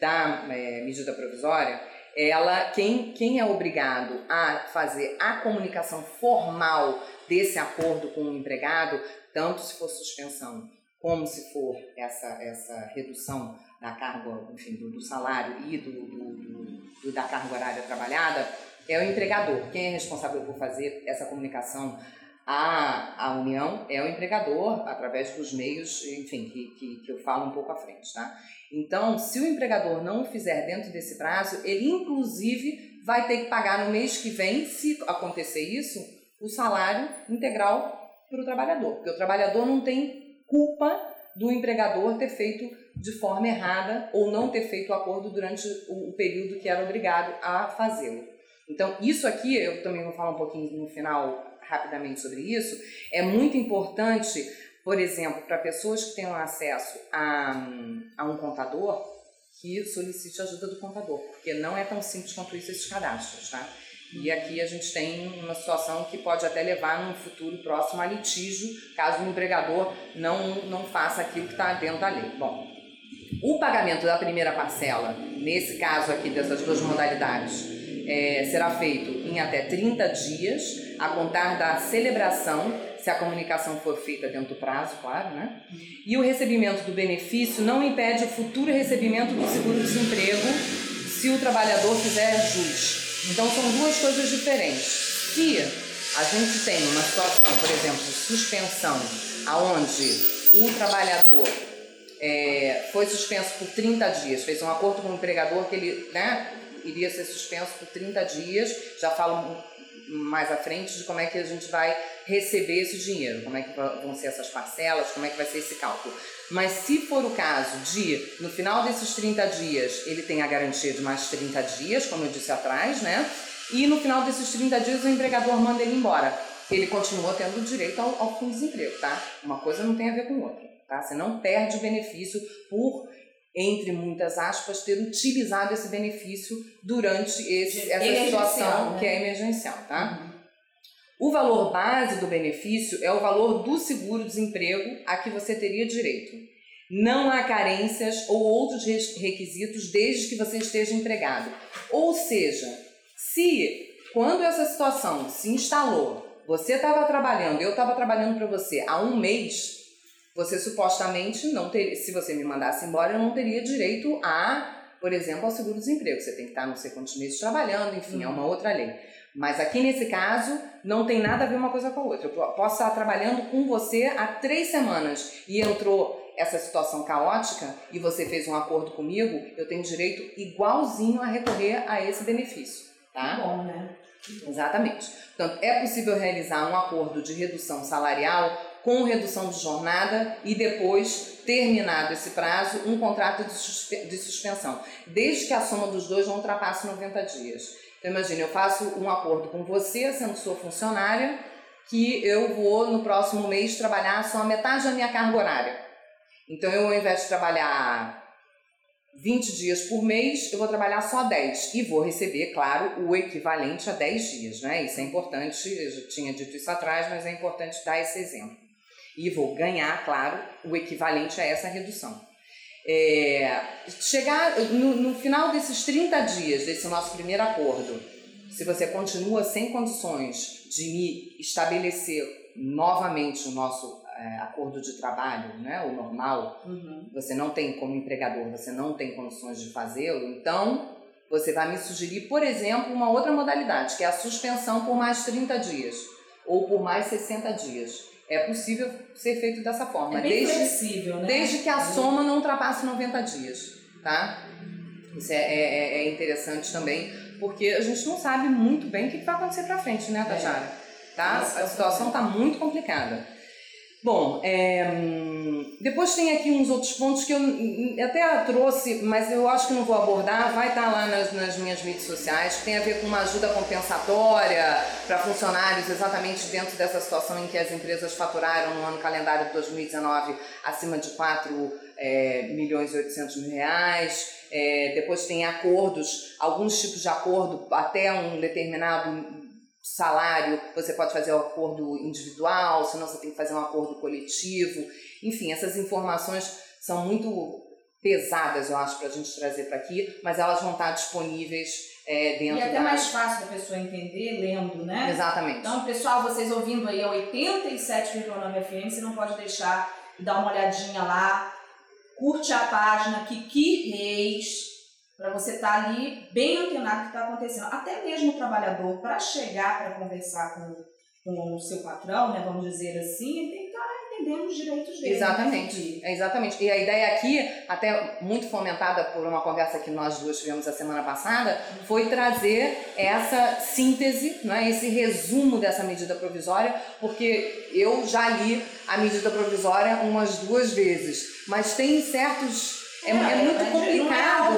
da 0.00 0.44
é, 0.50 0.80
medida 0.80 1.12
provisória, 1.12 1.80
ela, 2.16 2.70
quem, 2.70 3.12
quem 3.12 3.38
é 3.38 3.44
obrigado 3.44 4.24
a 4.28 4.66
fazer 4.72 5.16
a 5.20 5.36
comunicação 5.36 6.02
formal 6.02 7.00
desse 7.28 7.60
acordo 7.60 8.08
com 8.08 8.22
o 8.22 8.36
empregado, 8.36 9.00
tanto 9.32 9.60
se 9.60 9.78
for 9.78 9.88
suspensão 9.88 10.68
como 10.98 11.24
se 11.28 11.52
for 11.52 11.76
essa, 11.96 12.26
essa 12.42 12.90
redução 12.92 13.56
da 13.86 13.92
carga, 13.92 14.48
enfim, 14.52 14.74
do, 14.74 14.90
do 14.90 15.00
salário 15.00 15.58
e 15.68 15.78
do, 15.78 15.92
do, 15.92 17.02
do, 17.02 17.12
da 17.12 17.22
carga 17.22 17.54
horária 17.54 17.82
trabalhada, 17.82 18.48
é 18.88 18.98
o 18.98 19.02
empregador. 19.04 19.70
Quem 19.70 19.86
é 19.86 19.90
responsável 19.90 20.42
por 20.42 20.58
fazer 20.58 21.04
essa 21.06 21.26
comunicação 21.26 21.96
à, 22.44 23.26
à 23.26 23.38
União 23.38 23.86
é 23.88 24.02
o 24.02 24.08
empregador, 24.08 24.88
através 24.88 25.36
dos 25.36 25.52
meios, 25.52 26.04
enfim, 26.04 26.48
que, 26.48 26.74
que, 26.76 26.96
que 26.96 27.12
eu 27.12 27.18
falo 27.18 27.46
um 27.46 27.52
pouco 27.52 27.70
à 27.70 27.76
frente, 27.76 28.12
tá? 28.12 28.36
Então, 28.72 29.16
se 29.20 29.38
o 29.38 29.46
empregador 29.46 30.02
não 30.02 30.24
fizer 30.24 30.66
dentro 30.66 30.90
desse 30.90 31.16
prazo, 31.16 31.60
ele 31.64 31.88
inclusive 31.88 33.00
vai 33.04 33.28
ter 33.28 33.44
que 33.44 33.48
pagar 33.48 33.84
no 33.84 33.92
mês 33.92 34.18
que 34.18 34.30
vem, 34.30 34.66
se 34.66 35.00
acontecer 35.06 35.62
isso, 35.62 36.00
o 36.40 36.48
salário 36.48 37.08
integral 37.30 38.02
para 38.28 38.40
o 38.40 38.44
trabalhador, 38.44 38.96
porque 38.96 39.10
o 39.10 39.16
trabalhador 39.16 39.64
não 39.64 39.80
tem 39.82 40.42
culpa 40.48 41.14
do 41.36 41.52
empregador 41.52 42.18
ter 42.18 42.28
feito 42.30 42.85
de 42.96 43.12
forma 43.12 43.46
errada 43.46 44.08
ou 44.12 44.30
não 44.30 44.48
ter 44.48 44.68
feito 44.68 44.90
o 44.90 44.94
acordo 44.94 45.30
durante 45.30 45.68
o, 45.88 46.12
período 46.12 46.58
que 46.58 46.68
era 46.68 46.82
obrigado 46.82 47.34
a 47.42 47.68
fazê-lo. 47.68 48.24
Então, 48.68 48.96
isso 49.00 49.26
aqui, 49.26 49.56
eu 49.56 49.82
também 49.82 50.02
vou 50.02 50.12
falar 50.12 50.30
um 50.30 50.36
pouquinho 50.36 50.82
no 50.82 50.88
final 50.88 51.44
rapidamente 51.60 52.20
sobre 52.20 52.40
isso, 52.40 52.80
é 53.12 53.22
muito 53.22 53.56
importante, 53.56 54.42
por 54.84 54.98
exemplo, 54.98 55.42
para 55.42 55.58
pessoas 55.58 56.04
que 56.04 56.16
tenham 56.16 56.34
acesso 56.34 56.98
a, 57.12 57.68
a 58.16 58.24
um 58.24 58.36
contador, 58.36 59.04
que 59.60 59.84
solicite 59.84 60.40
ajuda 60.42 60.68
do 60.68 60.80
contador, 60.80 61.18
porque 61.30 61.54
não 61.54 61.76
é 61.76 61.84
tão 61.84 62.00
simples 62.00 62.32
quanto 62.32 62.56
isso 62.56 62.70
esses 62.70 62.86
cadastros, 62.86 63.50
tá? 63.50 63.68
E 64.12 64.30
aqui 64.30 64.60
a 64.60 64.66
gente 64.66 64.92
tem 64.92 65.40
uma 65.40 65.54
situação 65.54 66.04
que 66.04 66.18
pode 66.18 66.46
até 66.46 66.62
levar 66.62 67.06
num 67.06 67.14
futuro 67.14 67.58
próximo 67.62 68.00
a 68.00 68.06
litígio, 68.06 68.68
caso 68.94 69.22
o 69.22 69.28
empregador 69.28 69.92
não, 70.14 70.66
não 70.66 70.84
faça 70.84 71.22
aquilo 71.22 71.46
que 71.46 71.52
está 71.52 71.74
dentro 71.74 72.00
da 72.00 72.08
lei. 72.08 72.30
Bom, 72.38 72.75
o 73.42 73.58
pagamento 73.58 74.04
da 74.04 74.16
primeira 74.18 74.52
parcela, 74.52 75.16
nesse 75.38 75.78
caso 75.78 76.12
aqui 76.12 76.30
dessas 76.30 76.62
duas 76.62 76.80
modalidades, 76.80 77.66
é, 78.06 78.46
será 78.50 78.70
feito 78.70 79.28
em 79.28 79.40
até 79.40 79.62
30 79.62 80.08
dias, 80.08 80.96
a 80.98 81.08
contar 81.08 81.58
da 81.58 81.76
celebração, 81.76 82.72
se 83.00 83.10
a 83.10 83.14
comunicação 83.14 83.78
for 83.80 83.96
feita 83.96 84.28
dentro 84.28 84.50
do 84.50 84.54
prazo, 84.56 84.96
claro, 85.00 85.34
né? 85.34 85.60
E 86.04 86.16
o 86.16 86.22
recebimento 86.22 86.84
do 86.84 86.92
benefício 86.92 87.62
não 87.62 87.82
impede 87.82 88.24
o 88.24 88.28
futuro 88.28 88.72
recebimento 88.72 89.32
do 89.34 89.46
seguro-desemprego 89.46 90.48
se 91.08 91.28
o 91.30 91.38
trabalhador 91.38 91.94
fizer 91.96 92.32
jus 92.50 93.06
então 93.30 93.50
são 93.50 93.70
duas 93.72 93.96
coisas 93.96 94.30
diferentes. 94.30 94.84
Se 95.34 95.58
a 96.16 96.24
gente 96.24 96.60
tem 96.64 96.82
uma 96.88 97.02
situação, 97.02 97.56
por 97.58 97.70
exemplo, 97.70 98.04
de 98.04 98.12
suspensão, 98.12 99.00
aonde 99.46 100.36
o 100.54 100.72
trabalhador 100.74 101.48
é, 102.20 102.88
foi 102.92 103.06
suspenso 103.06 103.50
por 103.58 103.68
30 103.68 104.08
dias, 104.08 104.44
fez 104.44 104.62
um 104.62 104.70
acordo 104.70 105.02
com 105.02 105.08
o 105.08 105.14
empregador 105.14 105.64
que 105.64 105.76
ele 105.76 106.10
né, 106.12 106.52
iria 106.84 107.10
ser 107.10 107.24
suspenso 107.24 107.72
por 107.78 107.88
30 107.88 108.22
dias, 108.24 108.74
já 109.00 109.10
falo 109.10 109.62
mais 110.08 110.50
à 110.52 110.56
frente 110.56 110.98
de 110.98 111.04
como 111.04 111.18
é 111.18 111.26
que 111.26 111.38
a 111.38 111.42
gente 111.42 111.68
vai 111.68 111.96
receber 112.24 112.82
esse 112.82 112.98
dinheiro, 112.98 113.42
como 113.42 113.56
é 113.56 113.62
que 113.62 113.72
vão 113.74 114.14
ser 114.14 114.28
essas 114.28 114.48
parcelas, 114.48 115.08
como 115.08 115.26
é 115.26 115.28
que 115.28 115.36
vai 115.36 115.46
ser 115.46 115.58
esse 115.58 115.76
cálculo. 115.76 116.14
Mas 116.50 116.72
se 116.72 116.98
for 117.06 117.24
o 117.24 117.30
caso 117.30 117.76
de, 117.92 118.24
no 118.40 118.48
final 118.48 118.84
desses 118.84 119.14
30 119.14 119.46
dias, 119.46 120.06
ele 120.06 120.22
tem 120.22 120.42
a 120.42 120.46
garantia 120.46 120.92
de 120.92 121.00
mais 121.00 121.28
30 121.28 121.62
dias, 121.62 122.06
como 122.06 122.24
eu 122.24 122.30
disse 122.30 122.52
atrás, 122.52 123.02
né? 123.02 123.28
E 123.72 123.86
no 123.86 124.00
final 124.00 124.22
desses 124.22 124.50
30 124.52 124.80
dias 124.80 125.04
o 125.04 125.08
empregador 125.08 125.56
manda 125.56 125.82
ele 125.82 125.96
embora. 125.96 126.32
Ele 126.70 126.86
continua 126.86 127.34
tendo 127.34 127.64
direito 127.64 128.00
ao, 128.00 128.16
ao 128.20 128.38
fundo 128.38 128.52
de 128.52 128.60
desemprego, 128.60 128.98
tá? 128.98 129.20
Uma 129.42 129.58
coisa 129.58 129.82
não 129.82 129.96
tem 129.96 130.10
a 130.10 130.14
ver 130.14 130.26
com 130.26 130.40
outra, 130.40 130.65
tá? 130.88 131.02
Você 131.02 131.14
não 131.14 131.40
perde 131.40 131.76
o 131.76 131.80
benefício 131.80 132.40
por 132.70 133.08
entre 133.56 133.90
muitas 133.90 134.36
aspas, 134.36 134.84
ter 134.84 134.98
utilizado 135.00 135.72
esse 135.72 135.88
benefício 135.88 136.58
durante 136.82 137.40
esse, 137.42 137.90
essa 137.90 138.24
situação 138.26 138.92
né? 138.92 138.98
que 138.98 139.06
é 139.06 139.16
emergencial, 139.16 139.78
tá? 139.88 140.20
Uhum. 140.20 140.36
O 141.18 141.32
valor 141.32 141.72
base 141.72 142.20
do 142.20 142.26
benefício 142.26 143.02
é 143.02 143.10
o 143.10 143.20
valor 143.20 143.62
do 143.62 143.78
seguro-desemprego 143.78 145.02
a 145.06 145.16
que 145.16 145.30
você 145.30 145.54
teria 145.54 145.86
direito. 145.86 146.36
Não 146.90 147.30
há 147.30 147.44
carências 147.44 148.28
ou 148.28 148.42
outros 148.42 148.84
requisitos 148.84 149.90
desde 149.90 150.28
que 150.28 150.36
você 150.36 150.58
esteja 150.58 150.92
empregado. 150.92 151.50
Ou 151.90 152.12
seja, 152.12 152.66
se 153.16 153.88
quando 154.12 154.44
essa 154.44 154.66
situação 154.66 155.30
se 155.30 155.48
instalou, 155.48 156.26
você 156.46 156.74
estava 156.74 157.06
trabalhando, 157.06 157.62
eu 157.62 157.70
estava 157.70 157.94
trabalhando 157.94 158.36
para 158.36 158.46
você 158.46 158.84
há 158.86 159.00
um 159.00 159.16
mês, 159.16 159.85
você 160.36 160.58
supostamente 160.58 161.48
não 161.48 161.70
teria, 161.70 161.96
se 161.96 162.12
você 162.12 162.34
me 162.34 162.44
mandasse 162.44 162.84
embora, 162.84 163.14
eu 163.14 163.18
não 163.18 163.32
teria 163.32 163.62
direito 163.62 164.20
a, 164.22 164.84
por 165.00 165.12
exemplo, 165.12 165.46
ao 165.46 165.50
seguro-desemprego. 165.50 166.20
Você 166.20 166.32
tem 166.32 166.44
que 166.44 166.50
estar 166.50 166.66
não 166.66 166.76
sei 166.76 166.90
quantos 166.90 167.16
meses 167.16 167.40
trabalhando, 167.40 167.96
enfim, 167.96 168.22
é 168.22 168.28
uma 168.28 168.42
uhum. 168.42 168.48
outra 168.48 168.72
lei. 168.72 168.94
Mas 169.34 169.58
aqui 169.58 169.82
nesse 169.82 170.06
caso, 170.06 170.58
não 170.84 171.06
tem 171.06 171.20
nada 171.20 171.44
a 171.44 171.46
ver 171.46 171.56
uma 171.56 171.70
coisa 171.70 171.90
com 171.90 172.00
a 172.00 172.04
outra. 172.04 172.28
Eu 172.28 172.52
posso 172.52 172.74
estar 172.74 172.90
trabalhando 172.90 173.50
com 173.50 173.66
você 173.66 174.04
há 174.04 174.26
três 174.26 174.68
semanas 174.68 175.42
e 175.48 175.60
entrou 175.60 176.22
essa 176.36 176.58
situação 176.58 177.02
caótica 177.04 177.74
e 177.90 177.98
você 177.98 178.26
fez 178.26 178.46
um 178.46 178.54
acordo 178.54 178.90
comigo, 178.90 179.42
eu 179.56 179.66
tenho 179.66 179.82
direito 179.82 180.38
igualzinho 180.38 181.22
a 181.22 181.26
recorrer 181.26 181.82
a 181.90 182.02
esse 182.02 182.24
benefício. 182.24 182.86
Tá? 183.12 183.40
Bom, 183.42 183.64
né? 183.64 183.96
Exatamente. 184.46 185.10
Portanto, 185.36 185.62
é 185.62 185.80
possível 185.80 186.18
realizar 186.18 186.70
um 186.70 186.76
acordo 186.76 187.22
de 187.22 187.32
redução 187.32 187.84
salarial 187.84 188.50
com 188.86 189.02
redução 189.02 189.48
de 189.48 189.58
jornada 189.58 190.38
e 190.44 190.54
depois, 190.54 191.40
terminado 191.44 192.12
esse 192.12 192.30
prazo, 192.30 192.82
um 192.86 192.96
contrato 193.00 193.42
de, 193.42 193.52
suspe 193.52 193.96
de 194.06 194.16
suspensão, 194.16 194.80
desde 195.08 195.48
que 195.48 195.52
a 195.52 195.60
soma 195.60 195.88
dos 195.88 196.06
dois 196.06 196.28
não 196.28 196.36
ultrapasse 196.36 196.86
90 196.86 197.20
dias. 197.22 197.74
Então, 197.98 198.12
imagine, 198.12 198.42
eu 198.42 198.48
faço 198.48 198.84
um 198.96 199.10
acordo 199.10 199.48
com 199.48 199.64
você, 199.64 200.12
sendo 200.12 200.36
sua 200.36 200.54
funcionária, 200.54 201.36
que 201.90 202.24
eu 202.24 202.54
vou 202.54 202.92
no 202.92 203.02
próximo 203.02 203.48
mês 203.48 203.76
trabalhar 203.76 204.22
só 204.22 204.44
metade 204.44 204.84
da 204.84 204.92
minha 204.92 205.12
carga 205.12 205.36
horária. 205.36 205.80
Então, 206.48 206.70
eu, 206.70 206.86
ao 206.86 206.94
invés 206.94 207.22
de 207.22 207.26
trabalhar 207.28 208.24
20 209.20 209.56
dias 209.56 209.80
por 209.88 210.00
mês, 210.00 210.52
eu 210.52 210.60
vou 210.60 210.68
trabalhar 210.68 211.00
só 211.00 211.24
10 211.24 211.74
e 211.74 211.82
vou 211.82 212.04
receber, 212.04 212.52
claro, 212.54 213.04
o 213.08 213.16
equivalente 213.16 213.90
a 213.90 213.94
10 213.94 214.30
dias, 214.30 214.60
né? 214.60 214.84
Isso 214.84 215.00
é 215.00 215.02
importante, 215.02 215.68
eu 215.76 215.90
já 215.90 216.06
tinha 216.06 216.32
dito 216.32 216.56
isso 216.56 216.70
atrás, 216.70 217.10
mas 217.10 217.26
é 217.26 217.32
importante 217.32 217.84
dar 217.84 217.98
esse 217.98 218.20
exemplo 218.20 218.65
e 219.16 219.30
vou 219.30 219.54
ganhar, 219.54 220.04
claro, 220.04 220.38
o 220.64 220.76
equivalente 220.76 221.40
a 221.40 221.44
essa 221.44 221.68
redução. 221.68 222.20
É, 222.86 223.62
chegar 223.88 224.60
no, 224.60 224.94
no, 224.94 225.14
final 225.14 225.50
desses 225.50 225.84
30 225.84 226.20
dias 226.20 226.66
desse 226.66 226.86
nosso 226.86 227.16
primeiro 227.16 227.42
acordo, 227.42 228.00
se 228.50 228.64
você 228.64 228.86
continua 228.86 229.42
sem 229.42 229.72
condições 229.72 230.68
de 230.70 230.84
me 230.84 231.36
estabelecer 231.40 232.52
novamente 232.54 233.48
o 233.48 233.50
nosso 233.50 234.04
é, 234.16 234.38
acordo 234.38 234.80
de 234.80 234.92
trabalho, 234.94 235.58
né, 235.58 235.84
o 235.84 235.92
normal, 235.92 236.62
uhum. 236.64 237.08
você 237.12 237.34
não 237.34 237.50
tem 237.50 237.78
como 237.78 237.96
empregador, 237.96 238.50
você 238.50 238.70
não 238.70 238.94
tem 238.94 239.16
condições 239.16 239.60
de 239.60 239.72
fazê-lo, 239.72 240.24
então 240.36 240.96
você 241.28 241.52
vai 241.52 241.70
me 241.70 241.78
sugerir, 241.78 242.28
por 242.28 242.42
exemplo, 242.42 242.94
uma 242.94 243.10
outra 243.10 243.32
modalidade, 243.32 243.96
que 243.96 244.04
é 244.04 244.06
a 244.06 244.12
suspensão 244.12 244.84
por 244.84 244.94
mais 244.94 245.24
30 245.24 245.58
dias 245.58 245.96
ou 246.46 246.68
por 246.68 246.80
mais 246.80 247.06
60 247.06 247.50
dias 247.52 248.15
é 248.28 248.40
possível 248.40 248.90
ser 249.14 249.40
feito 249.40 249.62
dessa 249.62 249.86
forma. 249.86 250.18
É 250.18 250.22
bem 250.22 250.30
desde, 250.32 250.54
flexível, 250.54 251.16
né? 251.16 251.26
Desde 251.26 251.58
que 251.58 251.68
a 251.68 251.80
soma 251.80 252.22
não 252.22 252.36
ultrapasse 252.36 252.84
90 252.84 253.20
dias, 253.22 253.74
tá? 254.02 254.42
Isso 255.16 255.32
é, 255.32 255.36
é, 255.36 255.98
é 255.98 256.12
interessante 256.12 256.70
também, 256.72 257.12
porque 257.38 257.68
a 257.68 257.80
gente 257.80 258.06
não 258.06 258.18
sabe 258.18 258.48
muito 258.48 258.88
bem 258.88 259.08
o 259.08 259.10
que 259.10 259.18
vai 259.18 259.34
acontecer 259.34 259.62
para 259.64 259.78
frente, 259.78 260.10
né, 260.10 260.24
Tajara? 260.28 260.64
É. 260.82 261.16
Tá? 261.16 261.38
A 261.38 261.66
situação 261.66 262.08
está 262.08 262.20
muito 262.20 262.58
complicada. 262.58 263.35
Bom, 264.06 264.40
é, 264.44 264.88
depois 265.80 266.14
tem 266.14 266.36
aqui 266.36 266.52
uns 266.52 266.70
outros 266.70 266.92
pontos 266.92 267.24
que 267.24 267.32
eu 267.32 268.04
até 268.04 268.24
trouxe, 268.44 269.02
mas 269.02 269.32
eu 269.32 269.48
acho 269.48 269.66
que 269.66 269.72
não 269.74 269.84
vou 269.84 270.00
abordar, 270.00 270.54
vai 270.54 270.68
estar 270.68 270.84
tá 270.84 270.92
lá 270.92 271.06
nas, 271.08 271.32
nas 271.32 271.58
minhas 271.58 271.82
mídias 271.82 272.04
sociais, 272.04 272.58
que 272.58 272.66
tem 272.66 272.76
a 272.76 272.82
ver 272.82 273.00
com 273.00 273.08
uma 273.08 273.22
ajuda 273.22 273.48
compensatória 273.48 274.80
para 275.08 275.18
funcionários 275.18 275.90
exatamente 275.90 276.46
dentro 276.52 276.76
dessa 276.76 277.00
situação 277.00 277.42
em 277.42 277.48
que 277.48 277.58
as 277.58 277.72
empresas 277.72 278.14
faturaram 278.14 278.76
no 278.76 278.86
ano 278.86 278.98
calendário 278.98 279.48
de 279.48 279.54
2019 279.54 280.36
acima 280.62 280.98
de 280.98 281.10
4 281.10 281.72
é, 281.96 282.42
milhões 282.50 282.94
e 282.94 282.98
800 282.98 283.38
mil 283.38 283.50
reais. 283.50 284.36
É, 284.52 284.92
depois 284.94 285.26
tem 285.26 285.44
acordos, 285.44 286.36
alguns 286.38 286.80
tipos 286.80 287.02
de 287.02 287.08
acordo 287.08 287.66
até 287.72 288.12
um 288.12 288.40
determinado 288.40 289.45
salário, 289.94 290.60
você 290.74 290.94
pode 290.94 291.12
fazer 291.12 291.32
um 291.32 291.38
acordo 291.38 291.96
individual, 291.98 292.84
senão 292.84 293.06
você 293.06 293.18
tem 293.18 293.30
que 293.30 293.36
fazer 293.36 293.54
um 293.54 293.60
acordo 293.60 294.00
coletivo. 294.00 294.84
Enfim, 295.22 295.52
essas 295.52 295.76
informações 295.76 296.58
são 296.80 297.06
muito 297.06 297.62
pesadas, 298.02 298.68
eu 298.68 298.76
acho, 298.76 298.98
para 298.98 299.08
a 299.08 299.10
gente 299.10 299.34
trazer 299.38 299.64
para 299.64 299.76
aqui, 299.76 300.20
mas 300.22 300.38
elas 300.38 300.60
vão 300.60 300.72
estar 300.72 300.90
disponíveis 300.90 301.70
é, 302.06 302.36
dentro 302.38 302.58
E 302.58 302.62
até 302.62 302.74
da... 302.74 302.80
mais 302.80 303.06
fácil 303.08 303.46
da 303.46 303.52
pessoa 303.52 303.78
entender 303.78 304.40
lendo, 304.40 304.84
né? 304.84 305.10
Exatamente. 305.10 305.60
Então, 305.60 305.84
pessoal, 305.84 306.22
vocês 306.22 306.50
ouvindo 306.50 306.88
aí 306.88 307.02
a 307.02 307.08
87,9 307.08 308.64
FM, 308.64 308.90
você 308.90 309.00
não 309.00 309.14
pode 309.14 309.36
deixar 309.36 309.92
de 310.18 310.24
dar 310.24 310.40
uma 310.40 310.50
olhadinha 310.50 311.02
lá, 311.02 311.54
curte 312.16 312.52
a 312.52 312.60
página 312.66 313.24
Kiki 313.26 313.90
Reis, 313.90 314.65
para 315.16 315.30
você 315.30 315.52
estar 315.52 315.82
tá 315.82 315.88
ali 315.88 316.28
bem 316.32 316.58
antenado 316.58 316.96
o 316.96 317.02
que 317.02 317.06
está 317.06 317.28
acontecendo. 317.28 317.66
Até 317.72 318.04
mesmo 318.04 318.32
o 318.32 318.36
trabalhador, 318.36 319.00
para 319.00 319.18
chegar 319.18 319.78
para 319.78 319.94
conversar 319.94 320.54
com, 320.54 320.76
com 321.24 321.54
o 321.54 321.60
seu 321.60 321.78
patrão, 321.78 322.32
né, 322.32 322.42
vamos 322.44 322.70
dizer 322.70 322.98
assim, 322.98 323.38
ele 323.38 323.50
tem 323.50 323.60
que 323.62 323.66
estar 323.68 323.80
tá 323.80 323.96
entendendo 324.12 324.46
os 324.46 324.56
direitos 324.56 325.00
dele. 325.00 325.14
Exatamente, 325.14 326.00
né? 326.02 326.12
exatamente. 326.12 326.62
E 326.62 326.70
a 326.70 326.76
ideia 326.76 327.14
aqui, 327.14 327.48
até 327.66 328.18
muito 328.20 328.48
fomentada 328.48 329.04
por 329.04 329.26
uma 329.26 329.40
conversa 329.40 329.78
que 329.78 329.90
nós 329.90 330.18
duas 330.18 330.38
tivemos 330.38 330.68
a 330.68 330.72
semana 330.72 331.02
passada, 331.02 331.58
foi 331.86 332.10
trazer 332.10 332.92
essa 332.96 333.60
síntese, 333.60 334.40
né, 334.44 334.68
esse 334.68 334.88
resumo 334.90 335.58
dessa 335.58 335.82
medida 335.82 336.14
provisória, 336.14 336.74
porque 337.00 337.70
eu 337.72 338.06
já 338.06 338.28
li 338.28 338.62
a 338.86 338.98
medida 338.98 339.30
provisória 339.30 339.96
umas 340.02 340.38
duas 340.40 340.74
vezes, 340.74 341.46
mas 341.48 341.74
tem 341.74 342.02
certos 342.02 342.84
é, 343.06 343.10
é, 343.10 343.14
é 343.14 343.36
muito 343.36 343.62
é, 343.62 343.70
complicado. 343.70 344.55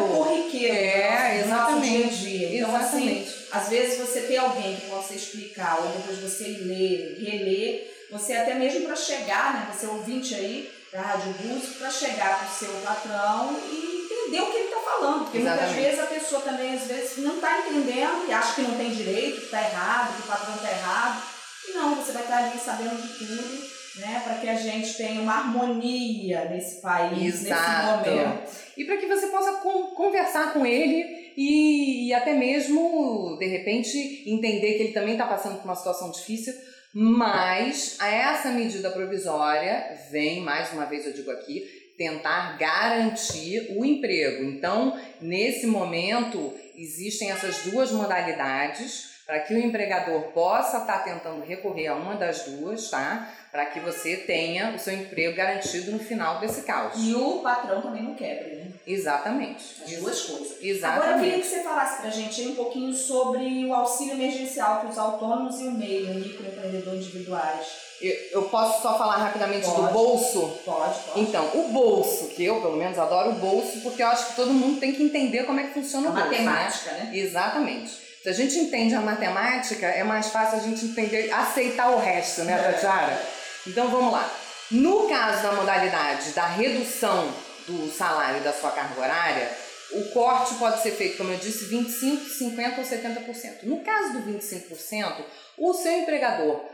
Alguém 4.49 4.77
que 4.77 4.89
possa 4.89 5.15
explicar, 5.15 5.79
ou 5.81 5.89
depois 5.89 6.19
você 6.19 6.49
ler, 6.49 7.19
reler, 7.21 8.07
você 8.11 8.35
até 8.35 8.55
mesmo 8.55 8.87
para 8.87 8.97
chegar, 8.97 9.55
né, 9.55 9.73
você 9.73 9.87
ouvinte 9.87 10.35
aí 10.35 10.71
da 10.93 11.01
Rádio 11.03 11.33
Búzico, 11.35 11.79
para 11.79 11.91
chegar 11.91 12.39
para 12.39 12.49
o 12.49 12.55
seu 12.55 12.73
patrão 12.81 13.61
e 13.71 14.07
entender 14.11 14.41
o 14.41 14.51
que 14.51 14.57
ele 14.57 14.65
está 14.65 14.81
falando. 14.81 15.25
Porque 15.25 15.39
exatamente. 15.39 15.75
muitas 15.75 15.85
vezes 15.85 16.01
a 16.01 16.07
pessoa 16.07 16.41
também, 16.43 16.75
às 16.75 16.87
vezes, 16.87 17.19
não 17.19 17.35
está 17.35 17.59
entendendo 17.59 18.27
e 18.27 18.33
acha 18.33 18.55
que 18.55 18.63
não 18.63 18.77
tem 18.77 18.91
direito, 18.91 19.39
que 19.39 19.45
está 19.45 19.63
errado, 19.63 20.17
que 20.17 20.23
o 20.23 20.27
patrão 20.27 20.55
está 20.55 20.71
errado. 20.71 21.23
E 21.69 21.73
não, 21.73 21.95
você 21.95 22.13
vai 22.13 22.23
estar 22.23 22.39
ali 22.39 22.59
sabendo 22.59 23.03
de 23.03 23.19
tudo 23.19 23.79
né, 23.99 24.23
para 24.25 24.35
que 24.37 24.49
a 24.49 24.55
gente 24.55 24.95
tenha 24.95 25.21
uma 25.21 25.35
harmonia 25.35 26.45
nesse 26.47 26.81
país, 26.81 27.47
Exato. 27.47 28.01
nesse 28.01 28.11
momento. 28.11 28.51
E 28.77 28.85
para 28.85 28.97
que 28.97 29.07
você 29.07 29.27
possa 29.27 29.53
com, 29.55 29.89
conversar 29.89 30.53
com 30.53 30.65
ele 30.65 31.28
e, 31.40 32.09
e, 32.09 32.14
até 32.14 32.35
mesmo, 32.35 33.37
de 33.38 33.46
repente, 33.46 34.24
entender 34.27 34.72
que 34.72 34.83
ele 34.83 34.92
também 34.92 35.12
está 35.12 35.24
passando 35.24 35.59
por 35.59 35.66
uma 35.66 35.77
situação 35.77 36.11
difícil, 36.11 36.53
mas 36.92 37.96
essa 38.01 38.51
medida 38.51 38.90
provisória 38.90 39.96
vem, 40.11 40.40
mais 40.40 40.72
uma 40.72 40.85
vez 40.85 41.07
eu 41.07 41.12
digo 41.12 41.31
aqui, 41.31 41.94
tentar 41.96 42.59
garantir 42.59 43.72
o 43.77 43.85
emprego. 43.85 44.42
Então, 44.46 44.98
nesse 45.20 45.64
momento, 45.64 46.53
existem 46.74 47.31
essas 47.31 47.59
duas 47.70 47.92
modalidades 47.92 49.22
para 49.24 49.38
que 49.38 49.55
o 49.55 49.59
empregador 49.59 50.33
possa 50.33 50.79
estar 50.79 51.05
tá 51.05 51.05
tentando 51.05 51.44
recorrer 51.44 51.87
a 51.87 51.94
uma 51.94 52.16
das 52.16 52.46
duas, 52.46 52.90
tá? 52.90 53.33
Para 53.53 53.66
que 53.66 53.79
você 53.79 54.16
tenha 54.16 54.74
o 54.74 54.79
seu 54.79 54.92
emprego 54.92 55.37
garantido 55.37 55.92
no 55.92 56.01
final 56.01 56.40
desse 56.40 56.62
caos. 56.62 56.94
E 56.96 57.14
o 57.14 57.42
patrão 57.42 57.81
também 57.81 58.03
não 58.03 58.16
quebre, 58.16 58.57
né? 58.57 58.68
Exatamente. 58.88 59.64
As 59.85 59.92
duas 59.92 60.20
coisas. 60.22 60.57
Exatamente. 60.62 61.03
Agora 61.03 61.18
eu 61.18 61.22
queria 61.22 61.42
que 61.42 61.46
você 61.46 61.62
falasse 61.62 62.01
pra 62.01 62.11
gente 62.11 62.40
aí 62.40 62.48
um 62.48 62.55
pouquinho 62.55 62.94
sobre 62.94 63.66
o 63.66 63.74
auxílio 63.74 64.14
emergencial 64.14 64.81
para 64.81 64.88
os 64.88 64.98
autônomos 64.98 65.61
e 65.61 65.64
o 65.64 65.72
MEI, 65.72 66.05
o 66.05 66.14
microempreendedor 66.14 66.94
individuais. 66.94 67.66
Eu, 68.01 68.42
posso 68.44 68.81
só 68.81 68.96
falar 68.96 69.16
rapidamente 69.16 69.66
pode. 69.66 69.83
do 69.83 69.92
bolso? 69.92 70.61
Pode, 70.64 70.98
pode. 71.01 71.20
Então, 71.20 71.51
o 71.55 71.68
bolso, 71.72 72.29
que 72.29 72.44
eu 72.44 72.61
pelo 72.61 72.77
menos 72.77 72.96
adoro 72.96 73.31
o 73.31 73.35
bolso, 73.35 73.81
porque 73.81 74.03
eu 74.03 74.07
acho 74.07 74.29
que 74.29 74.37
todo 74.37 74.53
mundo 74.53 74.79
tem 74.79 74.94
que 74.94 75.03
entender 75.03 75.42
como 75.44 75.59
é 75.59 75.64
que 75.64 75.74
funciona 75.74 76.09
a 76.09 76.11
o 76.11 76.14
bolso. 76.14 76.29
Matemática, 76.29 76.92
né? 76.92 77.05
né? 77.05 77.18
Exatamente. 77.18 77.90
Se 78.22 78.29
a 78.29 78.33
gente 78.33 78.57
entende 78.57 78.94
a 78.94 79.01
matemática, 79.01 79.87
é 79.87 80.05
mais 80.05 80.29
fácil 80.29 80.59
a 80.59 80.62
gente 80.62 80.85
entender, 80.85 81.33
aceitar 81.33 81.90
o 81.90 81.98
resto, 81.98 82.42
né, 82.42 82.53
É. 82.53 82.72
Tatiara? 82.72 83.20
Então 83.66 83.88
vamos 83.88 84.12
lá. 84.12 84.31
No 84.70 85.09
caso 85.09 85.42
da 85.42 85.53
modalidade 85.53 86.31
da 86.31 86.46
redução 86.46 87.29
do 87.73 87.91
salário 87.91 88.43
da 88.43 88.53
sua 88.53 88.71
carga 88.71 89.01
horária, 89.01 89.51
o 89.93 90.05
corte 90.11 90.55
pode 90.57 90.83
ser 90.83 90.93
feito, 90.93 91.17
como 91.17 91.33
eu 91.33 91.39
disse, 91.39 91.67
25%, 91.67 92.39
50% 92.39 92.79
ou 92.79 92.85
70%. 92.85 93.63
No 93.63 93.81
caso 93.83 94.15
do 94.15 94.31
25%, 94.31 95.25
o 95.57 95.73
seu 95.73 95.93
empregador 95.93 96.65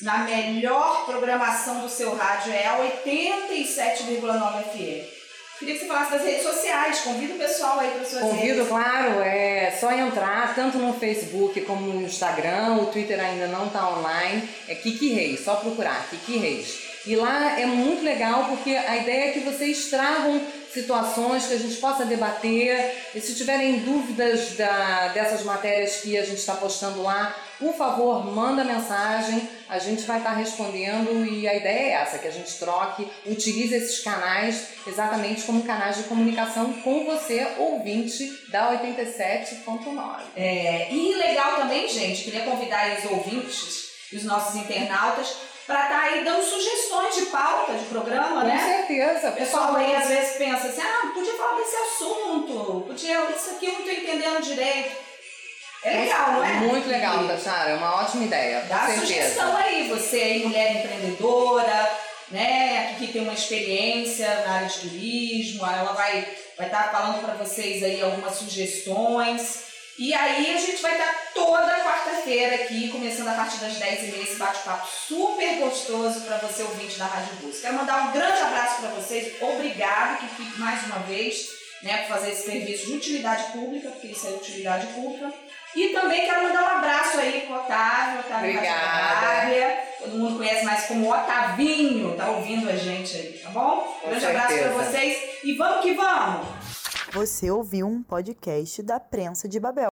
na 0.00 0.18
melhor 0.18 1.06
programação 1.06 1.80
do 1.80 1.88
seu 1.88 2.14
rádio, 2.14 2.52
é 2.52 2.66
a 2.66 2.78
87,9 2.78 4.62
FM. 4.64 5.18
Queria 5.58 5.74
que 5.74 5.80
você 5.80 5.86
falasse 5.86 6.12
das 6.12 6.22
redes 6.22 6.42
sociais, 6.44 7.00
convida 7.00 7.34
o 7.34 7.38
pessoal 7.38 7.80
aí 7.80 7.90
para 7.90 8.04
suas 8.04 8.22
Convido, 8.22 8.42
redes. 8.42 8.68
Convido, 8.68 8.68
claro, 8.68 9.20
é 9.22 9.76
só 9.80 9.90
entrar 9.90 10.54
tanto 10.54 10.78
no 10.78 10.94
Facebook 10.94 11.60
como 11.62 11.92
no 11.92 12.02
Instagram, 12.02 12.76
o 12.76 12.86
Twitter 12.86 13.18
ainda 13.18 13.48
não 13.48 13.66
está 13.66 13.88
online, 13.90 14.48
é 14.68 14.76
Kiki 14.76 15.14
Reis, 15.14 15.44
só 15.44 15.56
procurar, 15.56 16.08
Kiki 16.10 16.38
Reis. 16.38 16.78
E 17.04 17.16
lá 17.16 17.58
é 17.58 17.66
muito 17.66 18.04
legal 18.04 18.44
porque 18.50 18.70
a 18.70 18.98
ideia 18.98 19.30
é 19.30 19.32
que 19.32 19.40
vocês 19.40 19.86
tragam 19.86 20.40
situações 20.72 21.46
que 21.46 21.54
a 21.54 21.58
gente 21.58 21.76
possa 21.76 22.04
debater. 22.04 22.94
E 23.14 23.20
se 23.20 23.34
tiverem 23.34 23.80
dúvidas 23.80 24.56
da, 24.56 25.08
dessas 25.08 25.42
matérias 25.42 25.96
que 26.02 26.18
a 26.18 26.24
gente 26.24 26.38
está 26.38 26.54
postando 26.54 27.02
lá, 27.02 27.34
por 27.58 27.74
favor, 27.74 28.24
manda 28.24 28.62
mensagem, 28.62 29.48
a 29.68 29.78
gente 29.78 30.02
vai 30.02 30.18
estar 30.18 30.32
respondendo 30.32 31.26
e 31.26 31.46
a 31.48 31.54
ideia 31.54 31.78
é 31.78 31.92
essa, 32.02 32.18
que 32.18 32.28
a 32.28 32.30
gente 32.30 32.58
troque, 32.58 33.10
utilize 33.26 33.74
esses 33.74 34.02
canais 34.02 34.68
exatamente 34.86 35.42
como 35.42 35.64
canais 35.64 35.96
de 35.96 36.04
comunicação 36.04 36.72
com 36.84 37.04
você, 37.04 37.46
ouvinte 37.58 38.48
da 38.50 38.70
87.9. 38.82 40.20
É, 40.36 40.92
e 40.92 41.14
legal 41.14 41.56
também, 41.56 41.88
gente, 41.88 42.24
queria 42.24 42.44
convidar 42.44 42.96
os 42.98 43.10
ouvintes 43.10 43.88
e 44.12 44.16
os 44.16 44.24
nossos 44.24 44.54
internautas 44.56 45.48
para 45.66 45.82
estar 45.82 46.00
tá 46.00 46.06
aí 46.06 46.24
dando 46.24 46.42
sugestões 46.42 47.14
de 47.14 47.26
pauta 47.26 47.74
de 47.74 47.84
programa, 47.86 48.40
Com 48.40 48.46
né? 48.46 48.56
Com 48.56 48.86
certeza. 48.86 49.28
O 49.30 49.32
pessoal 49.32 49.76
aí 49.76 49.94
às 49.94 50.08
vezes 50.08 50.36
pensa 50.36 50.68
assim, 50.68 50.80
ah, 50.80 51.10
podia 51.12 51.34
falar 51.34 51.56
desse 51.56 51.76
assunto, 51.76 52.84
podia, 52.86 53.30
isso 53.36 53.50
aqui 53.50 53.66
eu 53.66 53.72
não 53.72 53.80
estou 53.80 53.92
entendendo 53.92 54.42
direito. 54.42 55.07
É 55.88 56.00
legal, 56.04 56.32
não 56.32 56.44
é? 56.44 56.52
Muito 56.54 56.88
legal, 56.88 57.26
Tachara, 57.26 57.70
é 57.70 57.74
uma 57.74 58.02
ótima 58.02 58.24
ideia. 58.24 58.62
Dá 58.68 58.86
certeza. 58.86 59.00
sugestão 59.00 59.56
aí, 59.56 59.88
você 59.88 60.16
aí, 60.16 60.44
mulher 60.44 60.76
empreendedora, 60.76 61.90
né, 62.30 62.94
que 62.98 63.08
tem 63.08 63.22
uma 63.22 63.32
experiência 63.32 64.28
na 64.46 64.54
área 64.54 64.68
de 64.68 64.80
turismo, 64.80 65.64
ela 65.64 65.92
vai 65.92 66.26
vai 66.58 66.66
estar 66.66 66.84
tá 66.84 66.90
falando 66.90 67.22
para 67.22 67.34
vocês 67.34 67.82
aí 67.84 68.02
algumas 68.02 68.34
sugestões. 68.34 69.68
E 69.96 70.12
aí 70.14 70.54
a 70.54 70.58
gente 70.58 70.80
vai 70.82 70.92
estar 70.92 71.32
toda 71.34 71.80
quarta-feira 71.80 72.54
aqui, 72.56 72.88
começando 72.88 73.28
a 73.28 73.34
partir 73.34 73.58
das 73.58 73.78
10h30, 73.78 74.22
esse 74.22 74.36
bate-papo 74.36 74.86
super 74.86 75.56
gostoso 75.58 76.20
para 76.20 76.38
você 76.38 76.62
ouvinte 76.62 76.98
da 76.98 77.06
Rádio 77.06 77.34
Bus. 77.36 77.60
Quero 77.60 77.74
mandar 77.74 78.08
um 78.08 78.12
grande 78.12 78.40
abraço 78.40 78.80
para 78.80 78.90
vocês, 78.90 79.40
obrigado 79.40 80.18
que 80.20 80.36
fique 80.36 80.60
mais 80.60 80.84
uma 80.84 81.00
vez, 81.00 81.48
né, 81.82 81.98
por 81.98 82.14
fazer 82.14 82.30
esse 82.30 82.46
serviço 82.46 82.86
de 82.86 82.92
utilidade 82.92 83.52
pública, 83.52 83.90
porque 83.90 84.08
isso 84.08 84.26
é 84.26 84.30
utilidade 84.30 84.86
pública. 84.88 85.32
E 85.74 85.88
também 85.88 86.26
quero 86.26 86.42
mandar 86.42 86.62
um 86.62 86.78
abraço 86.78 87.18
aí 87.18 87.42
pro 87.46 87.56
Otávio, 87.56 88.20
Otávio 88.20 88.50
Obrigada. 88.50 89.88
Todo 89.98 90.16
mundo 90.16 90.36
conhece 90.38 90.64
mais 90.64 90.86
como 90.86 91.12
Otavinho, 91.12 92.16
tá 92.16 92.30
ouvindo 92.30 92.68
a 92.68 92.76
gente 92.76 93.16
aí, 93.16 93.40
tá 93.42 93.50
bom? 93.50 93.76
Com 94.00 94.08
grande 94.08 94.24
certeza. 94.24 94.44
abraço 94.44 94.74
para 94.74 94.84
vocês 94.84 95.44
e 95.44 95.54
vamos 95.54 95.82
que 95.82 95.92
vamos! 95.92 96.46
Você 97.12 97.50
ouviu 97.50 97.86
um 97.86 98.02
podcast 98.02 98.82
da 98.82 99.00
Prensa 99.00 99.48
de 99.48 99.58
Babel. 99.58 99.86